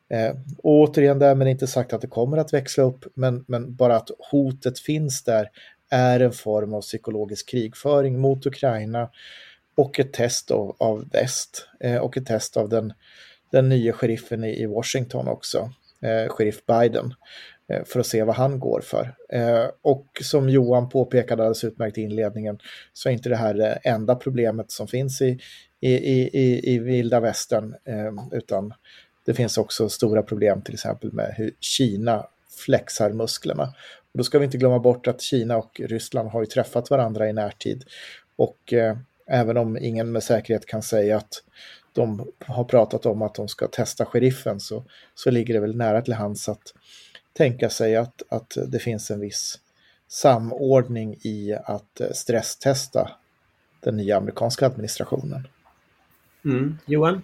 [0.10, 3.96] Eh, och återigen, därmed inte sagt att det kommer att växla upp, men, men bara
[3.96, 5.50] att hotet finns där
[5.90, 9.10] är en form av psykologisk krigföring mot Ukraina
[9.76, 12.94] och ett test av, av väst eh, och ett test av den,
[13.52, 15.72] den nya sheriffen i, i Washington också,
[16.02, 17.14] eh, sheriff Biden.
[17.74, 19.16] Eh, för att se vad han går för.
[19.30, 22.60] Eh, och som Johan påpekade alldeles utmärkt i inledningen
[22.94, 25.40] så är inte det här det enda problemet som finns i,
[25.80, 28.74] i, i, i vilda västern eh, utan
[29.26, 32.26] det finns också stora problem till exempel med hur Kina
[32.66, 33.74] flexar musklerna.
[34.18, 37.34] Då ska vi inte glömma bort att Kina och Ryssland har ju träffat varandra i
[37.34, 37.84] närtid
[38.36, 38.98] och eh,
[39.28, 41.44] även om ingen med säkerhet kan säga att
[41.94, 44.84] de har pratat om att de ska testa sheriffen så,
[45.16, 46.74] så ligger det väl nära till hands att
[47.34, 49.60] tänka sig att, att det finns en viss
[50.08, 53.12] samordning i att eh, stresstesta
[53.80, 55.48] den nya amerikanska administrationen.
[56.46, 56.78] Mm.
[56.86, 57.22] Johan?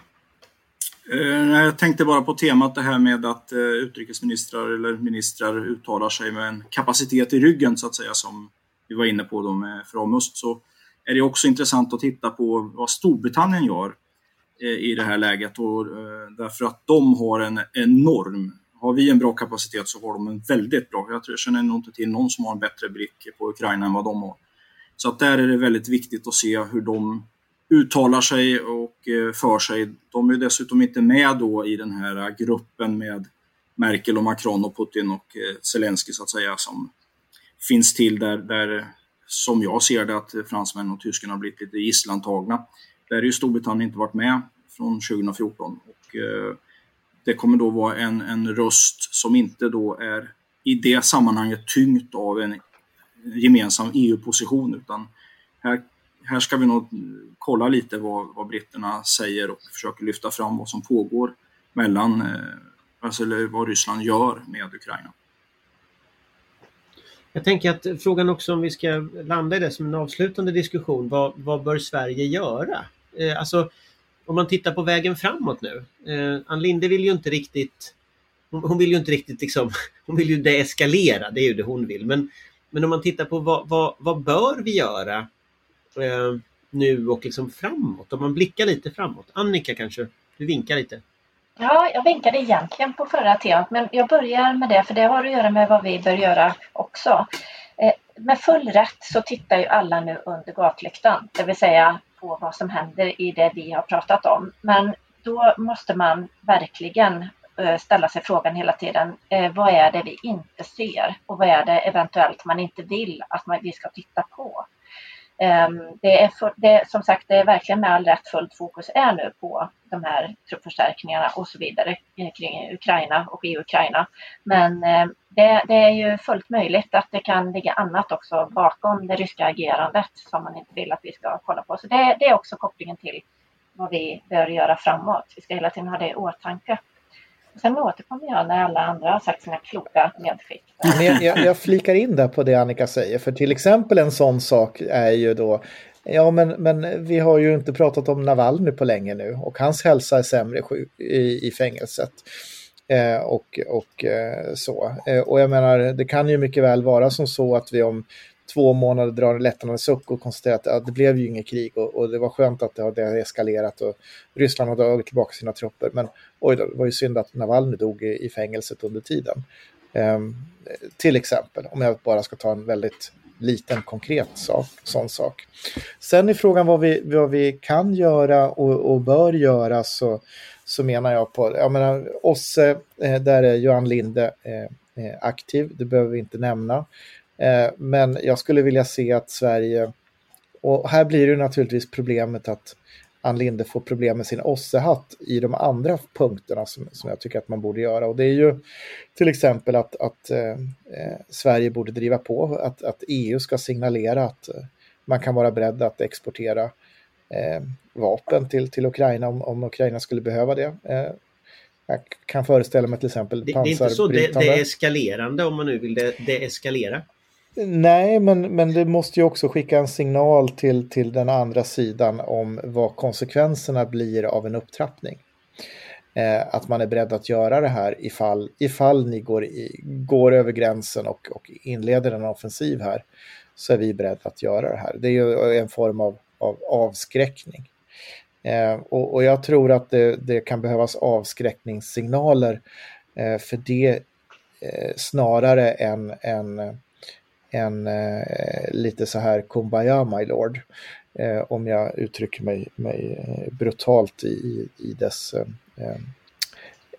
[1.12, 6.10] Eh, jag tänkte bara på temat det här med att eh, utrikesministrar eller ministrar uttalar
[6.10, 8.50] sig med en kapacitet i ryggen så att säga som
[8.88, 10.62] vi var inne på då med Framust så
[11.06, 13.94] är det också intressant att titta på vad Storbritannien gör
[14.62, 15.86] eh, i det här läget och
[16.38, 20.40] därför att de har en enorm har vi en bra kapacitet så har de en
[20.40, 21.08] väldigt bra.
[21.10, 23.86] Jag, tror, jag känner nog inte till någon som har en bättre blick på Ukraina
[23.86, 24.36] än vad de har.
[24.96, 27.28] Så att där är det väldigt viktigt att se hur de
[27.70, 29.90] uttalar sig och eh, för sig.
[30.12, 33.28] De är dessutom inte med då i den här eh, gruppen med
[33.76, 36.90] Merkel och Macron och Putin och eh, Zelensky så att säga som
[37.68, 38.88] finns till där, där
[39.28, 42.66] som jag ser det att fransmän och tyskarna har blivit lite gisslantagna.
[43.10, 44.42] Där har ju Storbritannien inte varit med
[44.78, 46.56] från 2014 och eh,
[47.26, 50.32] det kommer då vara en, en röst som inte då är
[50.64, 52.60] i det sammanhanget tyngt av en
[53.36, 55.08] gemensam EU-position utan
[55.60, 55.82] här,
[56.26, 56.90] här ska vi nog
[57.38, 61.34] kolla lite vad, vad britterna säger och försöka lyfta fram vad som pågår
[61.74, 62.38] mellan, eh,
[63.00, 65.14] alltså vad Ryssland gör med Ukraina.
[67.34, 68.88] Jag tänker att frågan också om vi ska
[69.24, 72.86] landa i det som en avslutande diskussion, vad, vad bör Sverige göra?
[73.18, 73.70] Eh, alltså
[74.26, 75.86] om man tittar på vägen framåt nu.
[76.14, 77.96] Eh, Ann Linde vill ju inte riktigt
[78.50, 79.72] hon, hon vill ju inte riktigt liksom,
[80.06, 82.06] hon vill ju deeskalera, det är ju det hon vill.
[82.06, 82.30] Men,
[82.70, 85.28] men om man tittar på vad, vad, vad bör vi göra
[85.98, 86.40] eh,
[86.70, 88.14] nu och liksom framåt?
[88.14, 89.28] Om man blickar lite framåt.
[89.34, 91.02] Annika kanske, du vinkar lite.
[91.58, 95.26] Ja, jag vinkade egentligen på förra temat, men jag börjar med det för det har
[95.26, 97.28] att göra med vad vi bör göra också.
[97.78, 102.38] Eh, med full rätt så tittar ju alla nu under gatlyktan, det vill säga på
[102.42, 104.52] vad som händer i det vi har pratat om.
[104.62, 107.26] Men då måste man verkligen
[107.58, 111.48] eh, ställa sig frågan hela tiden, eh, vad är det vi inte ser och vad
[111.48, 114.66] är det eventuellt man inte vill att vi ska titta på?
[115.44, 118.90] Ehm, det är, för, det, som sagt, det är verkligen med all rätt fullt fokus
[118.96, 124.08] är nu på de här truppförstärkningarna och så vidare eh, kring Ukraina och i Ukraina.
[124.44, 129.08] Men ehm, det, det, är ju fullt möjligt att det kan ligga annat också bakom
[129.08, 131.78] det ryska agerandet som man inte vill att vi ska kolla på.
[131.78, 133.22] Så det, det är också kopplingen till
[133.74, 135.34] vad vi bör göra framåt.
[135.36, 136.78] Vi ska hela tiden ha det i åtanke.
[137.62, 140.64] Sen återkommer jag när alla andra har sagt sina kloka medskick.
[140.98, 144.12] Men jag, jag, jag flikar in där på det Annika säger, för till exempel en
[144.12, 145.62] sån sak är ju då
[146.06, 149.84] Ja, men, men vi har ju inte pratat om Navalny på länge nu och hans
[149.84, 150.62] hälsa är sämre
[150.98, 152.12] i, i fängelset.
[152.88, 154.96] Eh, och, och eh, så.
[155.08, 158.06] Eh, och jag menar, det kan ju mycket väl vara som så att vi om
[158.54, 161.78] två månader drar en lättnadens suck och konstaterar att ja, det blev ju inget krig
[161.78, 163.98] och, och, det var skönt att det har eskalerat och
[164.34, 165.90] Ryssland har dragit tillbaka sina trupper.
[165.94, 166.08] Men
[166.40, 169.44] oj då, det var ju synd att Navalny dog i, i fängelset under tiden.
[169.94, 170.36] Um,
[170.98, 175.48] till exempel, om jag bara ska ta en väldigt liten konkret sak, sån sak.
[176.00, 180.22] Sen i frågan vad vi, vad vi kan göra och, och bör göra så,
[180.66, 182.70] så menar jag på, jag menar OSSE,
[183.02, 184.64] eh, där är Johan Linde eh,
[185.06, 186.86] eh aktiv, det behöver vi inte nämna.
[187.38, 189.92] Eh, men jag skulle vilja se att Sverige,
[190.62, 192.76] och här blir det naturligtvis problemet att
[193.26, 197.40] Ann Linde får problem med sin ossehatt i de andra punkterna som, som jag tycker
[197.40, 198.08] att man borde göra.
[198.08, 198.60] Och det är ju
[199.14, 200.52] till exempel att, att eh,
[200.98, 204.56] eh Sverige borde driva på att, att EU ska signalera att eh,
[205.06, 206.64] man kan vara beredd att exportera
[207.30, 207.62] eh,
[207.94, 210.76] vapen till, till Ukraina om, om Ukraina skulle behöva det.
[210.84, 211.12] Eh,
[211.86, 215.44] jag kan föreställa mig till exempel det, det är inte så det, det är eskalerande
[215.44, 217.02] om man nu vill det, det eskalera.
[217.56, 222.20] Nej, men, men det måste ju också skicka en signal till, till den andra sidan
[222.20, 225.20] om vad konsekvenserna blir av en upptrappning.
[226.14, 230.34] Eh, att man är beredd att göra det här ifall, ifall ni går, i, går
[230.34, 233.04] över gränsen och, och inleder en offensiv här
[233.56, 234.96] så är vi beredda att göra det här.
[235.00, 237.70] Det är ju en form av, av avskräckning.
[238.44, 242.62] Eh, och, och, jag tror att det, det kan behövas avskräckningssignaler
[243.16, 244.00] eh, för det
[244.60, 246.78] eh, snarare än, än
[247.54, 250.60] en eh, lite så här kumbaya my lord.
[251.20, 255.46] Eh, om jag uttrycker mig, mig eh, brutalt i, i dess eh,
[255.86, 255.98] eh,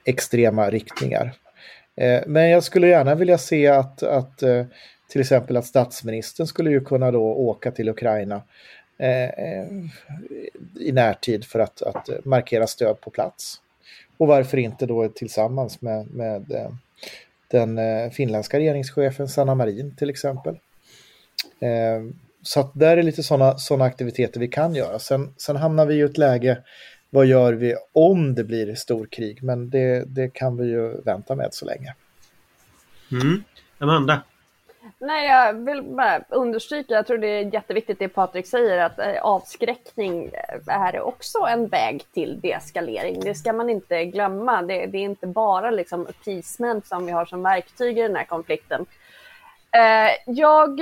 [0.04, 1.32] extrema riktningar.
[1.96, 4.64] Eh, men jag skulle gärna vilja se att, att eh,
[5.08, 8.42] till exempel att statsministern skulle ju kunna då åka till Ukraina
[10.80, 13.60] i närtid för att, att markera stöd på plats.
[14.16, 16.70] Och varför inte då tillsammans med, med
[17.54, 20.54] den eh, finländska regeringschefen Sanna Marin till exempel.
[21.60, 22.02] Eh,
[22.42, 24.98] så att där är lite sådana såna aktiviteter vi kan göra.
[24.98, 26.58] Sen, sen hamnar vi i ett läge,
[27.10, 29.42] vad gör vi om det blir storkrig?
[29.42, 31.94] Men det, det kan vi ju vänta med så länge.
[33.12, 33.44] Mm.
[33.78, 34.22] Amanda?
[34.98, 39.22] Nej, jag vill bara understryka, jag tror det är jätteviktigt det Patrik säger, att eh,
[39.22, 43.20] avskräckning eh, är också en väg till deeskalering.
[43.20, 44.62] Det ska man inte glömma.
[44.62, 48.24] Det, det är inte bara liksom appeasement som vi har som verktyg i den här
[48.24, 48.86] konflikten.
[49.70, 50.80] Eh, jag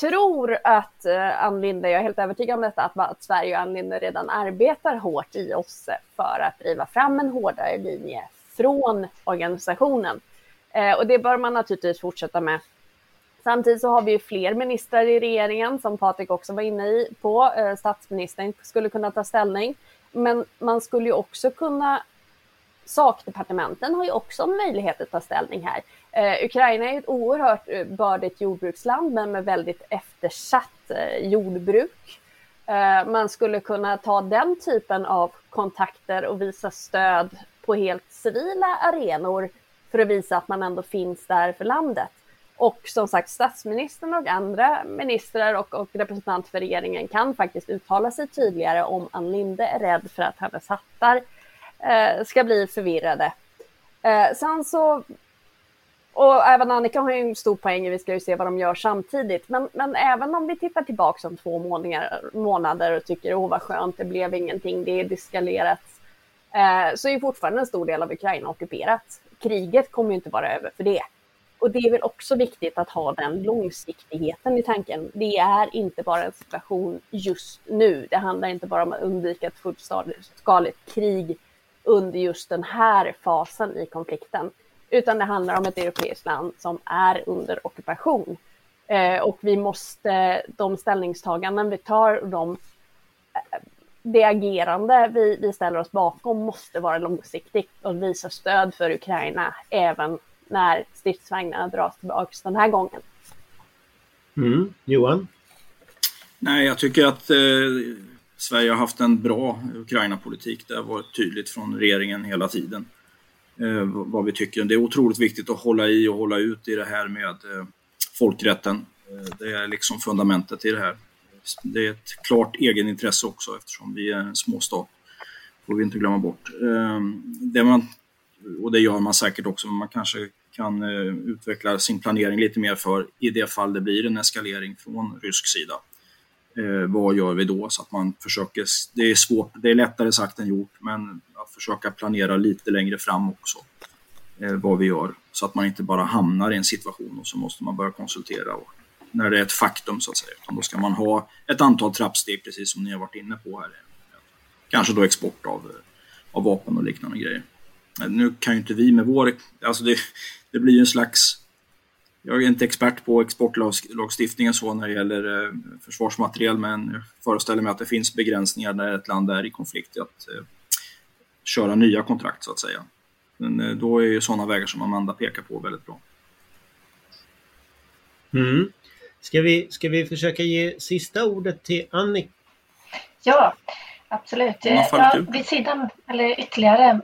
[0.00, 1.06] tror att
[1.38, 4.96] Ann Linde, jag är helt övertygad om detta, att Sverige och Ann Linde redan arbetar
[4.96, 8.22] hårt i OSSE för att driva fram en hårdare linje
[8.56, 10.20] från organisationen.
[10.98, 12.60] Och det bör man naturligtvis fortsätta med.
[13.48, 17.08] Samtidigt så har vi ju fler ministrar i regeringen som Patrik också var inne i
[17.20, 17.52] på.
[17.56, 19.74] Eh, statsministern skulle kunna ta ställning.
[20.12, 22.02] Men man skulle ju också kunna
[22.84, 25.82] sakdepartementen har ju också en möjlighet att ta ställning här.
[26.12, 32.20] Eh, Ukraina är ett oerhört eh, bördigt jordbruksland men med väldigt eftersatt eh, jordbruk.
[32.66, 38.76] Eh, man skulle kunna ta den typen av kontakter och visa stöd på helt civila
[38.82, 39.48] arenor
[39.90, 42.08] för att visa att man ändå finns där för landet.
[42.58, 48.10] Och som sagt, statsministern och andra ministrar och, och representanter för regeringen kan faktiskt uttala
[48.10, 51.22] sig tydligare om Ann Linde är rädd för att hennes hattar
[51.78, 53.32] eh, ska bli förvirrade.
[54.02, 55.02] Eh, sen så,
[56.12, 58.74] och även Annika har ju en stor poäng, vi ska ju se vad de gör
[58.74, 63.48] samtidigt, men, men även om vi tittar tillbaka om två månader, månader och tycker åh
[63.48, 65.82] vad skönt, det blev ingenting, det är diskalerat,
[66.54, 69.20] eh, så är ju fortfarande en stor del av Ukraina ockuperat.
[69.38, 71.02] Kriget kommer ju inte vara över för det.
[71.58, 75.10] Och det är väl också viktigt att ha den långsiktigheten i tanken.
[75.14, 78.06] Det är inte bara en situation just nu.
[78.10, 81.38] Det handlar inte bara om att undvika ett fullskaligt krig
[81.82, 84.50] under just den här fasen i konflikten,
[84.90, 88.36] utan det handlar om ett europeiskt land som är under ockupation.
[88.86, 92.56] Eh, och vi måste, de ställningstaganden vi tar, de,
[93.34, 93.58] eh,
[94.02, 99.54] det agerande vi, vi ställer oss bakom måste vara långsiktigt och visa stöd för Ukraina
[99.70, 100.18] även
[100.50, 103.00] när stridsvagnarna dras tillbaka den här gången.
[104.36, 104.74] Mm.
[104.84, 105.28] Johan?
[106.38, 107.36] Nej, jag tycker att eh,
[108.36, 110.68] Sverige har haft en bra Ukraina-politik.
[110.68, 112.86] Det har varit tydligt från regeringen hela tiden
[113.60, 114.64] eh, vad vi tycker.
[114.64, 117.66] Det är otroligt viktigt att hålla i och hålla ut i det här med eh,
[118.18, 118.86] folkrätten.
[119.10, 120.96] Eh, det är liksom fundamentet i det här.
[121.62, 124.88] Det är ett klart egenintresse också eftersom vi är en småstat.
[125.66, 126.50] får vi inte glömma bort.
[126.62, 127.00] Eh,
[127.52, 127.86] det man,
[128.62, 130.28] och det gör man säkert också, men man kanske
[130.58, 134.76] kan eh, utveckla sin planering lite mer för i det fall det blir en eskalering
[134.76, 135.74] från rysk sida.
[136.56, 137.68] Eh, vad gör vi då?
[137.70, 141.50] Så att man försöker, det är svårt, det är lättare sagt än gjort, men att
[141.54, 143.58] försöka planera lite längre fram också
[144.40, 145.14] eh, vad vi gör.
[145.32, 148.54] Så att man inte bara hamnar i en situation och så måste man börja konsultera
[148.54, 148.68] och,
[149.10, 150.32] när det är ett faktum så att säga.
[150.42, 153.60] Utan då ska man ha ett antal trappsteg precis som ni har varit inne på
[153.60, 153.70] här.
[154.68, 155.76] Kanske då export av, eh,
[156.32, 157.42] av vapen och liknande grejer.
[158.08, 159.32] Nu kan ju inte vi med vår,
[159.64, 159.96] alltså det,
[160.50, 161.38] det blir en slags
[162.22, 165.52] jag är inte expert på exportlagstiftningen så när det gäller eh,
[165.84, 169.98] försvarsmateriel men jag föreställer mig att det finns begränsningar när ett land är i konflikt
[169.98, 170.44] att eh,
[171.44, 172.84] köra nya kontrakt så att säga.
[173.36, 176.00] Men eh, då är ju sådana vägar som Amanda pekar på väldigt bra.
[178.32, 178.72] Mm.
[179.20, 182.28] Ska, vi, ska vi försöka ge sista ordet till Annika?
[183.22, 183.54] Ja,
[184.08, 184.56] absolut.
[184.62, 187.00] Ja, vid sidan, eller ytterligare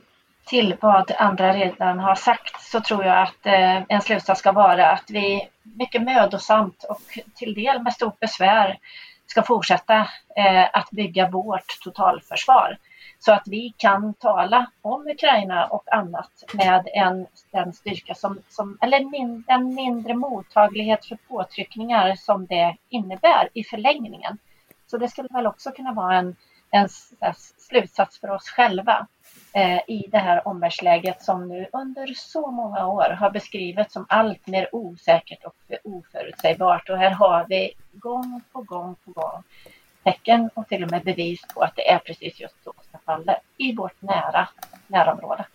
[0.47, 4.91] till vad andra redan har sagt så tror jag att eh, en slutsats ska vara
[4.91, 7.01] att vi mycket mödosamt och
[7.35, 8.79] till del med stort besvär
[9.27, 9.95] ska fortsätta
[10.37, 12.79] eh, att bygga vårt totalförsvar
[13.19, 18.79] så att vi kan tala om Ukraina och annat med en, den styrka som, som
[18.81, 24.39] eller min, den mindre mottaglighet för påtryckningar som det innebär i förlängningen.
[24.87, 26.37] Så det skulle väl också kunna vara en,
[26.71, 26.89] en
[27.69, 29.07] slutsats för oss själva
[29.57, 34.47] Eh, i det här omvärldsläget som nu under så många år har beskrivits som allt
[34.47, 36.91] mer osäkert och oförutsägbart.
[36.91, 39.43] Och här har vi gång på gång på gång
[40.05, 43.37] tecken och till och med bevis på att det är precis just så som fallet
[43.57, 44.49] i vårt nära
[44.87, 45.47] närområde.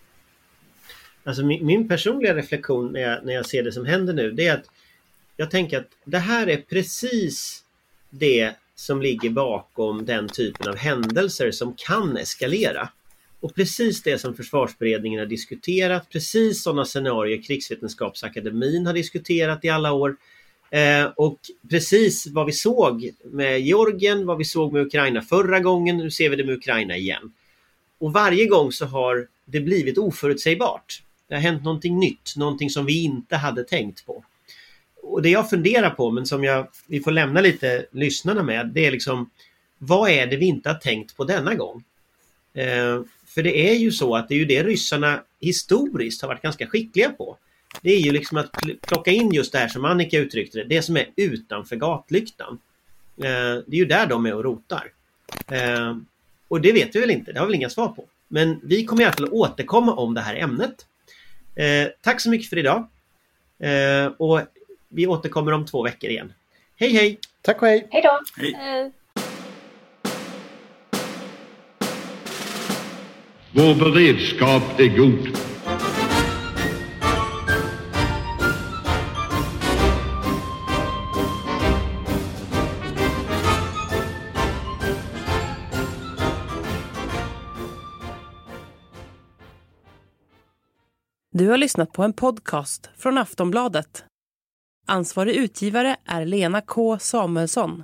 [1.23, 4.47] Alltså min, min, personliga reflektion när jag, när jag ser det som händer nu det
[4.47, 4.69] är att
[5.37, 7.63] jag tänker att det här är precis
[8.09, 12.89] det som ligger bakom den typen av händelser som kan eskalera.
[13.39, 19.91] Och precis det som försvarsberedningen har diskuterat, precis sådana scenarier Krigsvetenskapsakademin har diskuterat i alla
[19.91, 20.15] år.
[20.71, 25.97] Eh, och precis vad vi såg med Georgien, vad vi såg med Ukraina förra gången,
[25.97, 27.33] nu ser vi det med Ukraina igen.
[27.97, 31.03] Och varje gång så har det blivit oförutsägbart.
[31.27, 34.23] Det har hänt någonting nytt, någonting som vi inte hade tänkt på.
[35.01, 38.85] Och det jag funderar på, men som jag, vi får lämna lite lyssnarna med, det
[38.85, 39.29] är liksom
[39.77, 41.83] vad är det vi inte har tänkt på denna gång?
[42.53, 46.41] Eh, för det är ju så att det är ju det ryssarna historiskt har varit
[46.41, 47.37] ganska skickliga på.
[47.81, 48.51] Det är ju liksom att
[48.81, 52.59] plocka in just det här som Annika uttryckte det, det som är utanför gatlyktan.
[53.17, 53.23] Eh,
[53.67, 54.91] det är ju där de är och rotar.
[55.47, 55.97] Eh,
[56.47, 58.05] och det vet vi väl inte, det har vi väl inga svar på.
[58.27, 60.85] Men vi kommer i alla fall återkomma om det här ämnet.
[61.55, 62.87] Eh, tack så mycket för idag.
[64.17, 64.41] Och
[64.89, 66.33] vi återkommer om två veckor igen.
[66.75, 67.19] Hej hej!
[67.41, 67.87] Tack och hej!
[67.91, 68.19] Hej då!
[68.37, 68.91] Hej.
[73.51, 75.37] Vår beredskap är god.
[91.31, 94.05] Du har lyssnat på en podcast från Aftonbladet.
[94.87, 97.83] Ansvarig utgivare är Lena K Samuelsson.